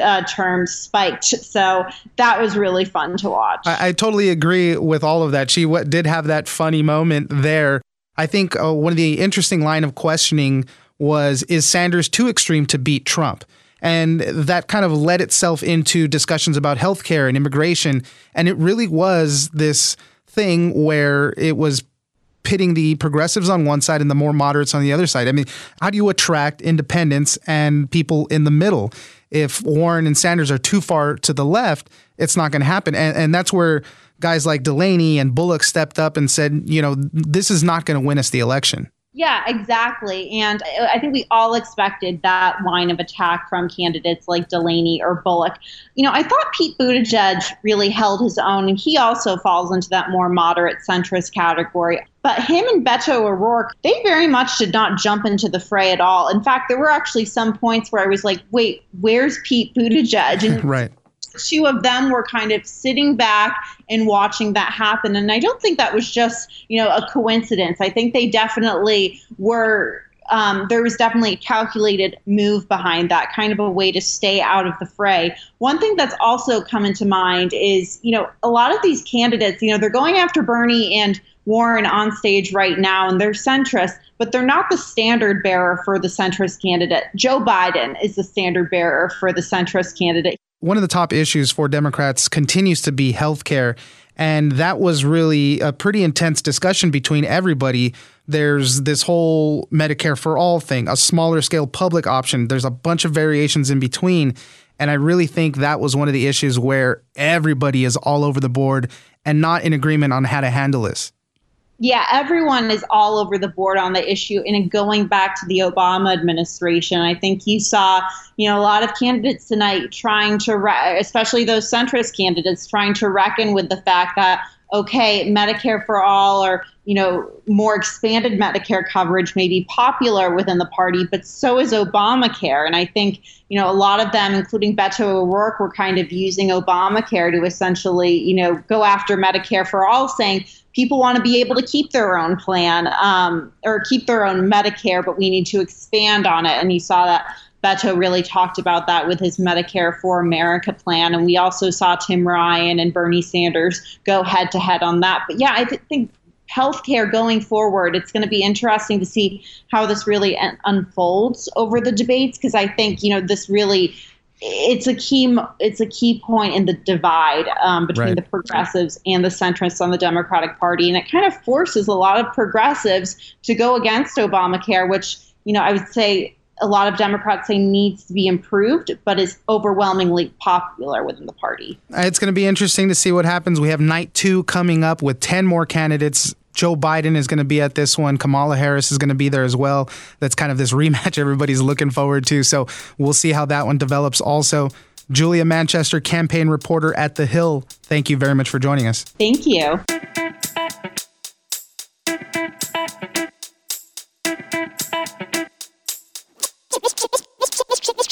uh, 0.03 0.23
term 0.23 0.67
spiked. 0.67 1.25
So 1.25 1.85
that 2.17 2.41
was 2.41 2.57
really 2.57 2.85
fun 2.85 3.17
to 3.19 3.31
watch. 3.31 3.61
I, 3.67 3.89
I 3.89 3.93
totally 3.93 4.31
agree 4.31 4.77
with 4.77 5.05
all 5.05 5.23
of 5.23 5.33
that. 5.33 5.51
She 5.51 5.65
w- 5.65 5.85
did 5.85 6.07
have 6.07 6.27
that 6.27 6.49
funny 6.49 6.83
moment 6.83 7.29
there. 7.31 7.83
I 8.17 8.27
think 8.27 8.59
uh, 8.59 8.73
one 8.73 8.93
of 8.93 8.97
the 8.97 9.19
interesting 9.21 9.61
line 9.61 9.85
of 9.85 9.95
questioning 9.95 10.65
was 10.99 11.43
Is 11.45 11.67
Sanders 11.67 12.09
too 12.09 12.29
extreme 12.29 12.67
to 12.67 12.79
beat 12.79 13.05
Trump? 13.05 13.45
And 13.83 14.23
that 14.23 14.69
kind 14.69 14.85
of 14.87 14.93
led 14.93 15.21
itself 15.21 15.63
into 15.63 16.09
discussions 16.09 16.57
about 16.57 16.79
healthcare 16.79 17.29
and 17.29 17.37
immigration. 17.37 18.03
And 18.35 18.49
it 18.49 18.57
really 18.57 18.89
was 18.89 19.51
this 19.51 19.97
thing 20.37 20.85
where 20.85 21.35
it 21.37 21.57
was 21.57 21.83
pitting 22.45 22.75
the 22.75 22.95
progressives 22.97 23.49
on 23.49 23.65
one 23.65 23.81
side 23.81 24.01
and 24.01 24.09
the 24.09 24.15
more 24.15 24.33
moderates 24.33 24.73
on 24.73 24.83
the 24.83 24.93
other 24.93 25.09
side. 25.09 25.27
I 25.27 25.33
mean, 25.33 25.47
how 25.81 25.91
do 25.91 25.97
you 25.97 26.09
attract 26.09 26.63
independents 26.63 27.37
and 27.49 27.91
people 27.91 28.29
in 28.29 28.45
the 28.45 28.53
middle? 28.53 28.93
If 29.33 29.63
Warren 29.63 30.07
and 30.07 30.17
Sanders 30.17 30.49
are 30.53 30.59
too 30.59 30.81
far 30.81 31.17
to 31.17 31.33
the 31.33 31.45
left, 31.45 31.91
it's 32.19 32.37
not 32.37 32.53
going 32.53 32.61
to 32.61 32.67
happen. 32.67 32.95
And, 32.95 33.17
and 33.17 33.35
that's 33.35 33.53
where 33.53 33.83
guys 34.21 34.47
like 34.47 34.63
Delaney 34.63 35.19
and 35.19 35.35
Bullock 35.35 35.65
stepped 35.65 35.99
up 35.99 36.17
and 36.17 36.31
said, 36.31 36.63
you 36.67 36.81
know, 36.81 36.95
this 36.97 37.51
is 37.51 37.65
not 37.65 37.85
going 37.85 38.01
to 38.01 38.07
win 38.07 38.17
us 38.17 38.31
the 38.31 38.39
election. 38.39 38.91
Yeah, 39.17 39.45
exactly. 39.47 40.29
And 40.43 40.63
I 40.79 40.99
think 40.99 41.15
we 41.15 41.25
all 41.31 41.55
expected 41.55 42.21
that 42.21 42.63
line 42.63 42.91
of 42.91 42.99
attack 42.99 43.49
from 43.49 43.67
candidates 43.67 44.29
like 44.29 44.51
Delaney 44.51 45.03
or 45.03 45.23
Bullock. 45.25 45.55
You 45.95 46.05
know, 46.05 46.13
I 46.13 46.23
thought 46.23 46.53
Pete 46.53 46.77
Buttigieg 46.77 47.43
really 47.63 47.89
held 47.89 48.21
his 48.21 48.37
own, 48.37 48.69
and 48.69 48.79
he 48.79 48.99
also 48.99 49.39
falls 49.39 49.75
into 49.75 49.89
that 49.89 50.11
more 50.11 50.29
moderate 50.29 50.81
centrist 50.87 51.33
category. 51.33 52.07
But 52.21 52.43
him 52.43 52.67
and 52.69 52.85
Beto 52.85 53.23
O'Rourke, 53.23 53.75
they 53.83 54.03
very 54.03 54.27
much 54.27 54.59
did 54.59 54.75
not 54.75 54.99
jump 54.99 55.25
into 55.25 55.49
the 55.49 55.61
fray 55.61 55.93
at 55.93 56.01
all. 56.03 56.29
In 56.29 56.43
fact, 56.43 56.67
there 56.69 56.79
were 56.79 56.91
actually 56.91 57.25
some 57.25 57.57
points 57.57 57.91
where 57.91 58.05
I 58.05 58.09
was 58.09 58.23
like, 58.23 58.43
wait, 58.51 58.83
where's 59.01 59.39
Pete 59.45 59.75
Buttigieg? 59.75 60.43
And 60.43 60.63
right 60.69 60.93
two 61.37 61.67
of 61.67 61.83
them 61.83 62.11
were 62.11 62.23
kind 62.23 62.53
of 62.53 62.67
sitting 62.67 63.17
back 63.17 63.57
and 63.89 64.07
watching 64.07 64.53
that 64.55 64.73
happen. 64.73 65.17
And 65.17 65.31
I 65.31 65.39
don't 65.39 65.61
think 65.61 65.79
that 65.79 65.95
was 65.95 66.11
just, 66.11 66.65
you 66.69 66.83
know, 66.83 66.89
a 66.89 67.07
coincidence. 67.13 67.81
I 67.81 67.91
think 67.91 68.13
they 68.13 68.29
definitely 68.29 69.21
were 69.39 70.03
um, 70.31 70.67
there 70.69 70.83
was 70.83 70.97
definitely 70.97 71.35
a 71.35 71.37
calculated 71.37 72.17
move 72.27 72.69
behind 72.69 73.11
that, 73.11 73.33
kind 73.33 73.53
of 73.53 73.59
a 73.59 73.71
way 73.71 73.93
to 73.93 74.01
stay 74.01 74.41
out 74.41 74.67
of 74.67 74.75
the 74.79 74.87
fray. 74.87 75.37
One 75.59 75.79
thing 75.79 75.97
that's 75.97 76.15
also 76.21 76.63
come 76.63 76.85
into 76.85 77.07
mind 77.07 77.53
is, 77.53 77.99
you 78.03 78.13
know, 78.13 78.29
a 78.43 78.49
lot 78.49 78.75
of 78.75 78.83
these 78.83 79.03
candidates, 79.03 79.63
you 79.63 79.71
know, 79.71 79.79
they're 79.79 79.91
going 79.91 80.17
after 80.17 80.43
Bernie 80.43 80.99
and 80.99 81.21
Warren 81.45 81.87
on 81.87 82.11
stage 82.11 82.53
right 82.53 82.79
now, 82.79 83.09
and 83.09 83.21
they're 83.21 83.31
centrist, 83.31 83.97
but 84.19 84.33
they're 84.33 84.43
not 84.43 84.69
the 84.69 84.77
standard 84.77 85.43
bearer 85.43 85.81
for 85.85 85.99
the 85.99 86.09
centrist 86.09 86.61
candidate. 86.61 87.05
Joe 87.15 87.41
Biden 87.41 87.97
is 88.03 88.17
the 88.17 88.25
standard 88.25 88.69
bearer 88.69 89.11
for 89.21 89.33
the 89.33 89.43
centrist 89.43 89.97
candidate 89.97 90.41
one 90.67 90.77
of 90.77 90.83
the 90.83 90.89
top 90.89 91.13
issues 91.13 91.53
for 91.53 91.69
Democrats 91.69 92.29
continues 92.29 92.83
to 92.83 92.91
be 92.91 93.13
health 93.13 93.45
care. 93.45 93.77
And 94.17 94.53
that 94.53 94.81
was 94.81 95.05
really 95.05 95.61
a 95.61 95.73
pretty 95.73 96.03
intense 96.03 96.43
discussion 96.43 96.91
between 96.91 97.25
everybody. 97.25 97.95
There's 98.27 98.83
this 98.83 99.03
whole 99.03 99.69
Medicare 99.69 100.19
for 100.19 100.37
all 100.37 100.59
thing, 100.59 100.89
a 100.89 100.97
smaller 100.97 101.41
scale 101.41 101.69
public 101.69 102.09
option. 102.09 102.49
There's 102.49 102.65
a 102.65 102.71
bunch 102.71 103.05
of 103.05 103.13
variations 103.13 103.71
in 103.71 103.79
between. 103.79 104.35
And 104.79 104.91
I 104.91 104.95
really 104.95 105.29
think 105.29 105.59
that 105.59 105.79
was 105.79 105.95
one 105.95 106.09
of 106.09 106.15
the 106.15 106.27
issues 106.27 106.59
where 106.59 107.03
everybody 107.15 107.85
is 107.85 107.97
all 107.97 108.25
over 108.25 108.41
the 108.41 108.49
board 108.49 108.91
and 109.25 109.41
not 109.41 109.63
in 109.63 109.73
agreement 109.73 110.13
on 110.13 110.25
how 110.25 110.41
to 110.41 110.51
handle 110.51 110.83
this 110.83 111.13
yeah, 111.79 112.07
everyone 112.11 112.71
is 112.71 112.85
all 112.89 113.19
over 113.19 113.37
the 113.37 113.49
board 113.49 113.77
on 113.77 113.93
the 113.93 114.11
issue. 114.11 114.41
And 114.47 114.71
going 114.71 115.07
back 115.07 115.39
to 115.41 115.47
the 115.47 115.59
Obama 115.59 116.13
administration, 116.13 117.01
I 117.01 117.15
think 117.15 117.47
you 117.47 117.61
saw, 117.61 118.01
you 118.37 118.49
know, 118.49 118.59
a 118.59 118.63
lot 118.63 118.83
of 118.83 118.95
candidates 118.99 119.49
tonight 119.49 119.93
trying 119.93 120.39
to, 120.41 120.57
re- 120.57 120.99
especially 120.99 121.45
those 121.45 121.71
centrist 121.71 122.17
candidates, 122.17 122.67
trying 122.67 122.95
to 122.95 123.11
reckon 123.11 123.53
with 123.53 123.69
the 123.69 123.77
fact 123.83 124.17
that 124.17 124.43
okay, 124.73 125.31
Medicare 125.33 125.85
for 125.87 126.03
all 126.03 126.45
or, 126.45 126.65
you 126.85 126.95
know, 126.95 127.31
more 127.47 127.77
expanded 127.77 128.33
Medicare 128.33 128.87
coverage 128.89 129.37
may 129.37 129.49
be 129.49 129.65
popular 129.69 130.35
within 130.35 130.59
the 130.59 130.67
party, 130.67 131.05
but 131.11 131.25
so 131.25 131.59
is 131.59 131.73
Obamacare. 131.73 132.67
And 132.67 132.75
I 132.75 132.85
think, 132.85 133.21
you 133.49 133.59
know, 133.59 133.71
a 133.71 133.75
lot 133.75 134.05
of 134.05 134.13
them, 134.13 134.35
including 134.35 134.77
Beto 134.77 135.07
O'Rourke, 135.07 135.61
were 135.61 135.71
kind 135.71 135.99
of 135.99 136.11
using 136.11 136.49
Obamacare 136.49 137.31
to 137.33 137.45
essentially, 137.45 138.13
you 138.13 138.35
know, 138.35 138.57
go 138.69 138.85
after 138.85 139.17
Medicare 139.17 139.67
for 139.67 139.87
all, 139.87 140.09
saying 140.09 140.45
people 140.75 140.99
want 140.99 141.17
to 141.17 141.23
be 141.23 141.41
able 141.41 141.55
to 141.55 141.65
keep 141.65 141.93
their 141.93 142.19
own 142.19 142.37
plan 142.37 142.89
um, 143.01 143.53
or 143.65 143.81
keep 143.89 144.07
their 144.07 144.25
own 144.25 144.51
Medicare, 144.51 145.05
but 145.05 145.17
we 145.17 145.31
need 145.31 145.47
to 145.47 145.61
expand 145.61 146.27
on 146.27 146.45
it. 146.45 146.61
And 146.61 146.73
you 146.73 146.81
saw 146.81 147.07
that 147.07 147.27
Beto 147.65 147.97
really 147.97 148.23
talked 148.23 148.59
about 148.59 148.87
that 148.87 149.09
with 149.09 149.19
his 149.19 149.39
Medicare 149.39 149.99
for 150.01 150.21
America 150.21 150.73
plan. 150.73 151.15
And 151.15 151.25
we 151.25 151.37
also 151.37 151.71
saw 151.71 151.97
Tim 151.97 152.27
Ryan 152.27 152.79
and 152.79 152.93
Bernie 152.93 153.23
Sanders 153.23 153.99
go 154.05 154.23
head 154.23 154.51
to 154.53 154.59
head 154.59 154.83
on 154.83 155.01
that. 155.01 155.25
But 155.29 155.41
yeah, 155.41 155.55
I 155.57 155.65
th- 155.65 155.81
think 155.89 156.13
healthcare 156.55 157.11
going 157.11 157.41
forward, 157.41 157.97
it's 157.97 158.13
going 158.13 158.23
to 158.23 158.29
be 158.29 158.43
interesting 158.43 159.01
to 159.01 159.07
see 159.07 159.45
how 159.71 159.87
this 159.87 160.07
really 160.07 160.37
un- 160.39 160.59
unfolds 160.65 161.49
over 161.57 161.81
the 161.81 161.93
debates 161.93 162.39
because 162.39 162.55
I 162.55 162.69
think, 162.69 163.03
you 163.03 163.11
know, 163.11 163.21
this 163.21 163.49
really 163.49 163.95
it's 164.41 164.87
a 164.87 164.95
key 164.95 165.37
it's 165.61 165.81
a 165.81 165.87
key 165.87 166.21
point 166.25 166.55
in 166.55 166.67
the 166.67 166.75
divide 166.75 167.47
um, 167.63 167.87
between 167.87 168.09
right. 168.09 168.17
the 168.17 168.23
progressives 168.23 169.01
and 169.07 169.25
the 169.25 169.31
centrists 169.31 169.81
on 169.81 169.91
the 169.91 169.99
Democratic 169.99 170.59
Party, 170.59 170.89
and 170.89 170.97
it 170.97 171.11
kind 171.11 171.25
of 171.25 171.35
forces 171.43 171.89
a 171.89 171.95
lot 171.95 172.21
of 172.21 172.31
progressives 172.35 173.35
to 173.45 173.55
go 173.55 173.77
against 173.77 174.17
Obamacare, 174.19 174.89
which 174.91 175.17
you 175.45 175.55
know 175.55 175.63
I 175.63 175.73
would 175.73 175.89
say 175.89 176.36
a 176.61 176.67
lot 176.67 176.89
of 176.89 176.97
Democrats 176.97 177.49
say 177.49 177.59
needs 177.59 178.05
to 178.05 178.13
be 178.13 178.27
improved, 178.27 178.97
but 179.05 179.19
is 179.19 179.39
overwhelmingly 179.49 180.29
popular 180.41 181.05
within 181.05 181.27
the 181.27 181.33
party. 181.33 181.79
Uh, 181.93 182.03
it's 182.03 182.19
going 182.19 182.29
to 182.29 182.33
be 182.33 182.47
interesting 182.47 182.89
to 182.89 182.95
see 182.95 183.13
what 183.13 183.25
happens. 183.25 183.61
We 183.61 183.69
have 183.69 183.81
night 183.81 184.13
two 184.15 184.45
coming 184.45 184.85
up 184.85 185.03
with 185.03 185.21
10 185.21 185.47
more 185.47 185.67
candidates. 185.67 186.35
Joe 186.55 186.75
Biden 186.75 187.17
is 187.17 187.27
going 187.27 187.39
to 187.39 187.45
be 187.45 187.61
at 187.61 187.75
this 187.75 187.99
one. 187.99 188.17
Kamala 188.17 188.57
Harris 188.57 188.91
is 188.91 188.99
going 188.99 189.11
to 189.11 189.15
be 189.15 189.29
there 189.29 189.45
as 189.45 189.55
well. 189.55 189.91
That's 190.21 190.35
kind 190.35 190.51
of 190.51 190.59
this 190.59 190.73
rematch 190.75 191.19
everybody's 191.19 191.61
looking 191.61 191.91
forward 191.91 192.27
to. 192.27 192.43
So 192.43 192.67
we'll 192.99 193.13
see 193.13 193.33
how 193.33 193.45
that 193.47 193.67
one 193.67 193.79
develops 193.79 194.21
also. 194.21 194.71
Julia 195.11 195.45
Manchester, 195.45 196.01
campaign 196.01 196.49
reporter 196.49 196.93
at 196.97 197.15
The 197.15 197.27
Hill, 197.27 197.65
thank 197.85 198.11
you 198.11 198.17
very 198.17 198.35
much 198.35 198.51
for 198.51 198.59
joining 198.59 198.89
us. 198.89 199.05
Thank 199.05 199.47
you. 199.47 199.79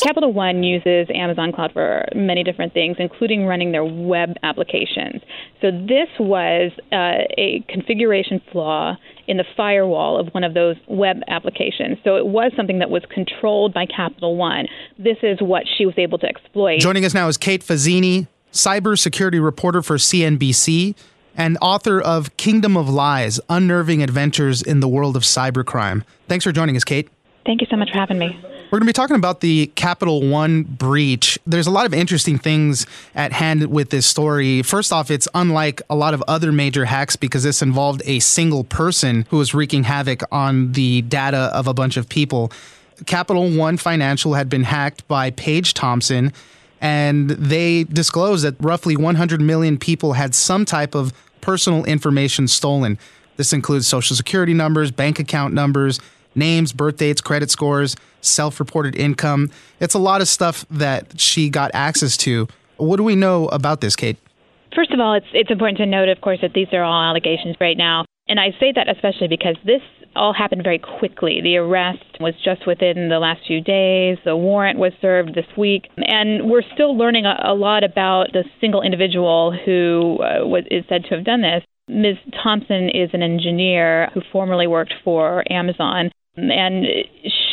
Capital 0.05 0.35
One 0.35 0.63
uses 0.63 1.09
Amazon 1.15 1.51
Cloud 1.51 1.73
for 1.73 2.05
many 2.15 2.45
different 2.45 2.75
things, 2.75 2.97
including 2.99 3.47
running 3.47 3.73
their 3.73 3.85
web 3.85 4.35
applications. 4.43 5.23
So 5.63 5.71
this 5.71 6.09
was 6.21 6.73
uh, 6.93 7.25
a 7.39 7.65
configuration 7.71 8.43
flaw 8.53 8.97
in 9.27 9.39
the 9.39 9.45
firewall 9.57 10.21
of 10.21 10.29
one 10.35 10.45
of 10.45 10.53
those 10.53 10.77
web 10.89 11.21
applications. 11.29 11.97
So 12.05 12.17
it 12.17 12.27
was 12.27 12.53
something 12.55 12.81
that 12.81 12.91
was 12.91 13.03
controlled 13.09 13.73
by 13.73 13.87
Capital 13.87 14.37
One. 14.37 14.67
This 14.99 15.17
is 15.23 15.39
what 15.41 15.63
she 15.79 15.87
was 15.87 15.95
able 15.97 16.19
to 16.19 16.27
exploit. 16.27 16.81
Joining 16.81 17.07
us 17.07 17.15
now 17.15 17.27
is 17.29 17.39
Kate 17.39 17.63
Fazzini, 17.63 18.27
cybersecurity 18.53 19.43
reporter 19.43 19.81
for 19.81 19.97
CNBC 19.97 20.95
and 21.35 21.57
author 21.63 21.99
of 21.99 22.37
Kingdom 22.37 22.77
of 22.77 22.91
Lies 22.91 23.41
Unnerving 23.49 24.03
Adventures 24.03 24.61
in 24.61 24.81
the 24.81 24.89
World 24.89 25.17
of 25.17 25.23
Cybercrime. 25.23 26.05
Thanks 26.29 26.45
for 26.45 26.53
joining 26.53 26.77
us, 26.77 26.85
Kate. 26.85 27.09
Thank 27.47 27.63
you 27.63 27.67
so 27.71 27.77
much 27.77 27.91
for 27.91 27.99
having 27.99 28.19
me. 28.19 28.39
We're 28.75 28.81
going 28.81 28.89
to 28.89 28.99
be 28.99 29.03
talking 29.05 29.15
about 29.15 29.39
the 29.39 29.69
Capital 29.77 30.21
One 30.21 30.65
breach. 30.65 31.39
There's 31.47 31.69
a 31.69 31.71
lot 31.71 31.87
of 31.87 31.95
interesting 31.95 32.39
things 32.39 32.89
at 33.15 33.33
hand 33.33 33.65
with 33.71 33.91
this 33.91 34.05
story. 34.05 34.63
First 34.63 34.93
off, 34.93 35.13
it's 35.13 35.29
unlike 35.33 35.81
a 35.89 35.95
lot 35.95 36.13
of 36.13 36.25
other 36.27 36.51
major 36.51 36.85
hacks 36.85 37.15
because 37.15 37.45
this 37.45 37.63
involved 37.63 38.03
a 38.05 38.19
single 38.19 38.65
person 38.65 39.27
who 39.31 39.37
was 39.37 39.55
wreaking 39.55 39.85
havoc 39.85 40.25
on 40.33 40.73
the 40.73 41.03
data 41.03 41.53
of 41.55 41.69
a 41.69 41.73
bunch 41.73 41.97
of 41.97 42.09
people. 42.09 42.51
Capital 43.07 43.49
One 43.49 43.77
Financial 43.77 44.35
had 44.35 44.49
been 44.49 44.65
hacked 44.65 45.07
by 45.07 45.31
Paige 45.31 45.75
Thompson, 45.75 46.33
and 46.81 47.31
they 47.31 47.85
disclosed 47.85 48.45
that 48.45 48.57
roughly 48.59 48.97
100 48.97 49.41
million 49.41 49.79
people 49.79 50.15
had 50.15 50.35
some 50.35 50.65
type 50.65 50.97
of 50.97 51.13
personal 51.41 51.85
information 51.85 52.49
stolen. 52.49 52.99
This 53.37 53.53
includes 53.53 53.87
social 53.87 54.17
security 54.17 54.53
numbers, 54.53 54.91
bank 54.91 55.21
account 55.21 55.55
numbers, 55.55 56.01
names, 56.35 56.73
birth 56.73 56.97
dates, 56.97 57.21
credit 57.21 57.51
scores, 57.51 57.97
self 58.21 58.61
reported 58.61 58.97
income. 58.97 59.51
It's 59.81 59.95
a 59.95 59.99
lot 59.99 60.21
of 60.21 60.29
stuff 60.29 60.65
that 60.71 61.21
she 61.21 61.51
got 61.51 61.71
access 61.75 62.17
to. 62.19 62.49
What 62.77 62.97
do 62.97 63.05
we 63.05 63.15
know 63.15 63.49
about 63.49 63.81
this, 63.81 63.97
Kate? 63.97 64.17
First 64.75 64.91
of 64.93 65.01
all, 65.01 65.15
it's, 65.15 65.27
it's 65.33 65.51
important 65.51 65.79
to 65.79 65.87
note, 65.87 66.09
of 66.09 66.21
course, 66.21 66.41
that 66.43 66.53
these 66.53 66.69
are 66.73 66.83
all 66.83 67.11
allegations 67.11 67.57
right 67.61 67.77
now. 67.77 68.05
And 68.27 68.41
I 68.41 68.51
say 68.59 68.73
that 68.75 68.89
especially 68.89 69.29
because 69.29 69.57
this 69.65 69.83
all 70.17 70.33
happened 70.33 70.63
very 70.63 70.79
quickly. 70.79 71.41
The 71.43 71.57
arrest 71.57 72.05
was 72.21 72.35
just 72.45 72.67
within 72.67 73.09
the 73.09 73.19
last 73.19 73.43
few 73.47 73.61
days. 73.61 74.19
The 74.25 74.37
warrant 74.37 74.79
was 74.79 74.93
served 75.01 75.35
this 75.35 75.47
week. 75.57 75.89
And 75.97 76.51
we're 76.51 76.63
still 76.75 76.97
learning 76.97 77.27
a, 77.27 77.37
a 77.45 77.55
lot 77.55 77.85
about 77.85 78.33
the 78.33 78.45
single 78.61 78.83
individual 78.83 79.57
who 79.65 80.19
uh, 80.23 80.47
was, 80.47 80.65
is 80.71 80.85
said 80.89 81.05
to 81.05 81.17
have 81.17 81.25
done 81.25 81.43
this. 81.43 81.63
Ms. 81.89 82.17
Thompson 82.43 82.89
is 82.89 83.11
an 83.13 83.23
engineer 83.23 84.11
who 84.15 84.23
formerly 84.33 84.67
worked 84.67 84.95
for 85.05 85.45
Amazon. 85.51 86.11
And 86.37 86.85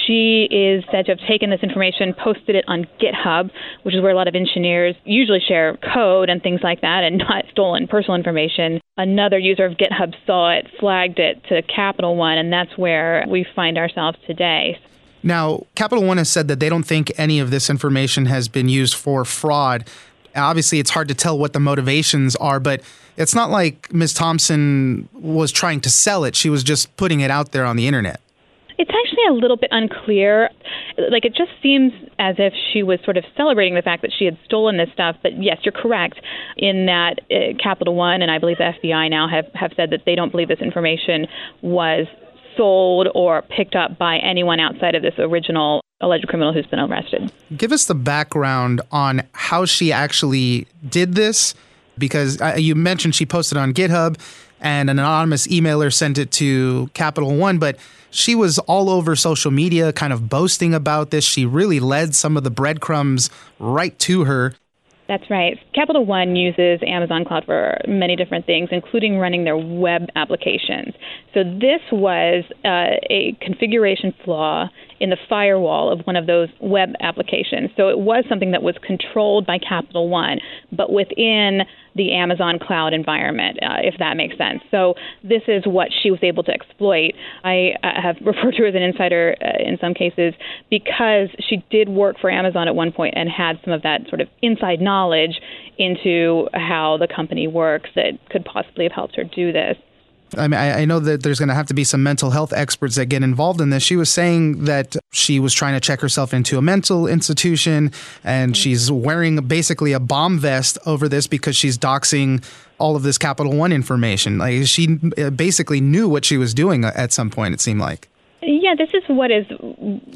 she 0.05 0.47
is 0.49 0.83
said 0.91 1.05
to 1.05 1.11
have 1.11 1.27
taken 1.27 1.49
this 1.49 1.61
information, 1.61 2.13
posted 2.13 2.55
it 2.55 2.65
on 2.67 2.85
GitHub, 2.99 3.51
which 3.83 3.93
is 3.93 4.01
where 4.01 4.11
a 4.11 4.15
lot 4.15 4.27
of 4.27 4.35
engineers 4.35 4.95
usually 5.03 5.39
share 5.47 5.77
code 5.93 6.29
and 6.29 6.41
things 6.41 6.61
like 6.63 6.81
that, 6.81 7.03
and 7.03 7.17
not 7.29 7.45
stolen 7.51 7.87
personal 7.87 8.15
information. 8.15 8.81
Another 8.97 9.37
user 9.37 9.65
of 9.65 9.73
GitHub 9.73 10.13
saw 10.25 10.51
it, 10.51 10.67
flagged 10.79 11.19
it 11.19 11.43
to 11.49 11.61
Capital 11.63 12.15
One, 12.15 12.37
and 12.37 12.51
that's 12.51 12.75
where 12.77 13.25
we 13.29 13.45
find 13.55 13.77
ourselves 13.77 14.17
today. 14.25 14.79
Now, 15.23 15.65
Capital 15.75 16.03
One 16.03 16.17
has 16.17 16.29
said 16.29 16.47
that 16.47 16.59
they 16.59 16.69
don't 16.69 16.83
think 16.83 17.11
any 17.17 17.39
of 17.39 17.51
this 17.51 17.69
information 17.69 18.25
has 18.25 18.47
been 18.47 18.69
used 18.69 18.95
for 18.95 19.23
fraud. 19.23 19.87
Obviously, 20.35 20.79
it's 20.79 20.89
hard 20.89 21.07
to 21.09 21.13
tell 21.13 21.37
what 21.37 21.53
the 21.53 21.59
motivations 21.59 22.35
are, 22.37 22.59
but 22.59 22.81
it's 23.17 23.35
not 23.35 23.51
like 23.51 23.93
Ms. 23.93 24.13
Thompson 24.13 25.07
was 25.13 25.51
trying 25.51 25.81
to 25.81 25.89
sell 25.89 26.23
it. 26.23 26.35
She 26.35 26.49
was 26.49 26.63
just 26.63 26.95
putting 26.97 27.19
it 27.19 27.29
out 27.29 27.51
there 27.51 27.65
on 27.65 27.75
the 27.75 27.85
internet. 27.85 28.19
It's 28.81 28.89
actually 28.89 29.25
a 29.29 29.33
little 29.33 29.57
bit 29.57 29.69
unclear. 29.71 30.49
Like, 30.97 31.23
it 31.23 31.35
just 31.35 31.51
seems 31.61 31.93
as 32.17 32.35
if 32.39 32.51
she 32.73 32.81
was 32.81 32.99
sort 33.03 33.15
of 33.15 33.23
celebrating 33.37 33.75
the 33.75 33.83
fact 33.83 34.01
that 34.01 34.11
she 34.17 34.25
had 34.25 34.39
stolen 34.43 34.77
this 34.77 34.89
stuff. 34.91 35.17
But 35.21 35.41
yes, 35.41 35.59
you're 35.61 35.71
correct 35.71 36.19
in 36.57 36.87
that 36.87 37.19
uh, 37.29 37.53
Capital 37.61 37.93
One 37.93 38.23
and 38.23 38.31
I 38.31 38.39
believe 38.39 38.57
the 38.57 38.73
FBI 38.83 39.11
now 39.11 39.27
have, 39.29 39.45
have 39.53 39.71
said 39.75 39.91
that 39.91 40.01
they 40.07 40.15
don't 40.15 40.31
believe 40.31 40.47
this 40.47 40.61
information 40.61 41.27
was 41.61 42.07
sold 42.57 43.07
or 43.13 43.43
picked 43.43 43.75
up 43.75 43.99
by 43.99 44.17
anyone 44.17 44.59
outside 44.59 44.95
of 44.95 45.03
this 45.03 45.13
original 45.19 45.81
alleged 46.01 46.27
criminal 46.27 46.51
who's 46.51 46.65
been 46.65 46.79
arrested. 46.79 47.31
Give 47.55 47.71
us 47.71 47.85
the 47.85 47.93
background 47.93 48.81
on 48.91 49.21
how 49.33 49.65
she 49.65 49.91
actually 49.91 50.67
did 50.89 51.13
this, 51.13 51.53
because 51.99 52.41
uh, 52.41 52.55
you 52.57 52.73
mentioned 52.73 53.13
she 53.13 53.27
posted 53.27 53.59
on 53.59 53.73
GitHub 53.73 54.17
and 54.61 54.89
an 54.89 54.99
anonymous 54.99 55.47
emailer 55.47 55.91
sent 55.93 56.17
it 56.17 56.31
to 56.33 56.89
Capital 56.93 57.35
One, 57.35 57.57
but 57.59 57.77
she 58.11 58.35
was 58.35 58.59
all 58.59 58.89
over 58.89 59.15
social 59.15 59.51
media 59.51 59.91
kind 59.91 60.13
of 60.13 60.29
boasting 60.29 60.73
about 60.73 61.09
this. 61.09 61.23
She 61.25 61.45
really 61.45 61.79
led 61.79 62.13
some 62.13 62.37
of 62.37 62.43
the 62.43 62.51
breadcrumbs 62.51 63.29
right 63.59 63.97
to 63.99 64.25
her. 64.25 64.53
That's 65.07 65.29
right. 65.29 65.59
Capital 65.73 66.05
One 66.05 66.35
uses 66.37 66.79
Amazon 66.87 67.25
Cloud 67.25 67.43
for 67.45 67.77
many 67.85 68.15
different 68.15 68.45
things, 68.45 68.69
including 68.71 69.17
running 69.17 69.43
their 69.43 69.57
web 69.57 70.07
applications. 70.15 70.93
So 71.33 71.43
this 71.43 71.81
was 71.91 72.45
uh, 72.63 72.95
a 73.09 73.37
configuration 73.41 74.13
flaw 74.23 74.69
in 75.01 75.09
the 75.09 75.17
firewall 75.27 75.91
of 75.91 76.05
one 76.05 76.15
of 76.15 76.27
those 76.27 76.47
web 76.61 76.89
applications. 76.99 77.71
So 77.75 77.89
it 77.89 77.97
was 77.97 78.23
something 78.29 78.51
that 78.51 78.61
was 78.61 78.75
controlled 78.85 79.47
by 79.47 79.57
Capital 79.57 80.09
One, 80.09 80.39
but 80.71 80.93
within 80.93 81.61
the 81.95 82.13
Amazon 82.13 82.59
cloud 82.61 82.93
environment, 82.93 83.57
uh, 83.63 83.81
if 83.81 83.95
that 83.97 84.15
makes 84.15 84.37
sense. 84.37 84.61
So 84.69 84.93
this 85.23 85.41
is 85.47 85.63
what 85.65 85.89
she 86.03 86.11
was 86.11 86.19
able 86.21 86.43
to 86.43 86.51
exploit. 86.51 87.13
I 87.43 87.71
uh, 87.83 87.99
have 87.99 88.17
referred 88.25 88.51
to 88.51 88.57
her 88.59 88.67
as 88.67 88.75
an 88.75 88.83
insider 88.83 89.35
uh, 89.41 89.67
in 89.67 89.79
some 89.81 89.95
cases 89.95 90.35
because 90.69 91.29
she 91.49 91.65
did 91.71 91.89
work 91.89 92.17
for 92.21 92.29
Amazon 92.29 92.67
at 92.67 92.75
one 92.75 92.91
point 92.91 93.15
and 93.17 93.27
had 93.27 93.59
some 93.65 93.73
of 93.73 93.81
that 93.81 94.01
sort 94.07 94.21
of 94.21 94.27
inside 94.43 94.81
knowledge 94.81 95.41
into 95.79 96.47
how 96.53 96.97
the 96.99 97.07
company 97.07 97.47
works 97.47 97.89
that 97.95 98.19
could 98.29 98.45
possibly 98.45 98.85
have 98.85 98.93
helped 98.93 99.15
her 99.15 99.23
do 99.23 99.51
this. 99.51 99.77
I 100.37 100.47
mean, 100.47 100.59
I, 100.59 100.81
I 100.81 100.85
know 100.85 100.99
that 100.99 101.23
there's 101.23 101.39
going 101.39 101.49
to 101.49 101.55
have 101.55 101.67
to 101.67 101.73
be 101.73 101.83
some 101.83 102.03
mental 102.03 102.29
health 102.29 102.53
experts 102.53 102.95
that 102.95 103.07
get 103.07 103.23
involved 103.23 103.59
in 103.61 103.69
this. 103.69 103.83
She 103.83 103.95
was 103.95 104.09
saying 104.09 104.65
that 104.65 104.95
she 105.11 105.39
was 105.39 105.53
trying 105.53 105.73
to 105.73 105.79
check 105.79 105.99
herself 105.99 106.33
into 106.33 106.57
a 106.57 106.61
mental 106.61 107.07
institution 107.07 107.91
and 108.23 108.55
she's 108.55 108.91
wearing 108.91 109.37
basically 109.47 109.91
a 109.93 109.99
bomb 109.99 110.39
vest 110.39 110.77
over 110.85 111.09
this 111.09 111.27
because 111.27 111.55
she's 111.55 111.77
doxing 111.77 112.43
all 112.77 112.95
of 112.95 113.03
this 113.03 113.17
Capital 113.17 113.55
One 113.55 113.71
information. 113.71 114.37
Like 114.37 114.65
she 114.67 114.99
uh, 115.17 115.29
basically 115.29 115.81
knew 115.81 116.07
what 116.09 116.25
she 116.25 116.37
was 116.37 116.53
doing 116.53 116.83
at 116.83 117.11
some 117.11 117.29
point, 117.29 117.53
it 117.53 117.61
seemed 117.61 117.79
like. 117.79 118.07
Yeah, 118.43 118.73
this 118.75 118.89
is 118.93 119.03
what 119.07 119.29
is 119.29 119.45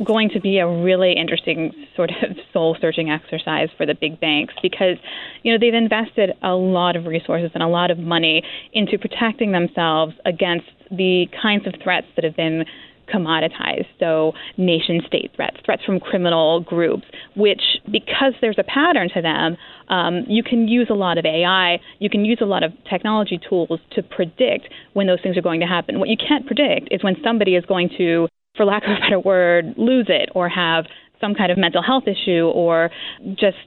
going 0.03 0.29
to 0.29 0.39
be 0.39 0.57
a 0.57 0.67
really 0.67 1.13
interesting 1.13 1.73
sort 1.95 2.09
of 2.09 2.37
soul 2.53 2.75
searching 2.81 3.11
exercise 3.11 3.69
for 3.77 3.85
the 3.85 3.93
big 3.93 4.19
banks 4.19 4.53
because, 4.63 4.97
you 5.43 5.51
know, 5.51 5.59
they've 5.59 5.75
invested 5.75 6.31
a 6.41 6.55
lot 6.55 6.95
of 6.95 7.05
resources 7.05 7.51
and 7.53 7.61
a 7.61 7.67
lot 7.67 7.91
of 7.91 7.99
money 7.99 8.41
into 8.73 8.97
protecting 8.97 9.51
themselves 9.51 10.15
against 10.25 10.67
the 10.89 11.27
kinds 11.39 11.67
of 11.67 11.75
threats 11.83 12.07
that 12.15 12.23
have 12.23 12.35
been 12.35 12.65
commoditized. 13.13 13.87
So, 13.99 14.33
nation 14.57 15.01
state 15.07 15.31
threats, 15.35 15.57
threats 15.65 15.83
from 15.83 15.99
criminal 15.99 16.61
groups, 16.61 17.05
which, 17.35 17.61
because 17.91 18.33
there's 18.41 18.57
a 18.57 18.63
pattern 18.63 19.09
to 19.13 19.21
them, 19.21 19.57
um, 19.89 20.23
you 20.27 20.43
can 20.43 20.67
use 20.67 20.87
a 20.89 20.93
lot 20.95 21.17
of 21.17 21.25
AI, 21.25 21.79
you 21.99 22.09
can 22.09 22.25
use 22.25 22.39
a 22.41 22.45
lot 22.45 22.63
of 22.63 22.71
technology 22.89 23.39
tools 23.47 23.79
to 23.91 24.03
predict 24.03 24.69
when 24.93 25.07
those 25.07 25.19
things 25.21 25.37
are 25.37 25.41
going 25.41 25.59
to 25.59 25.67
happen. 25.67 25.99
What 25.99 26.09
you 26.09 26.17
can't 26.17 26.45
predict 26.45 26.89
is 26.91 27.03
when 27.03 27.15
somebody 27.23 27.55
is 27.55 27.65
going 27.65 27.89
to, 27.97 28.27
for 28.55 28.65
lack 28.65 28.83
of 28.83 28.91
a 28.91 28.99
better 29.01 29.19
word, 29.19 29.75
lose 29.77 30.07
it 30.09 30.29
or 30.33 30.49
have 30.49 30.85
some 31.21 31.33
kind 31.35 31.51
of 31.51 31.57
mental 31.57 31.81
health 31.81 32.03
issue 32.07 32.51
or 32.53 32.89
just 33.35 33.57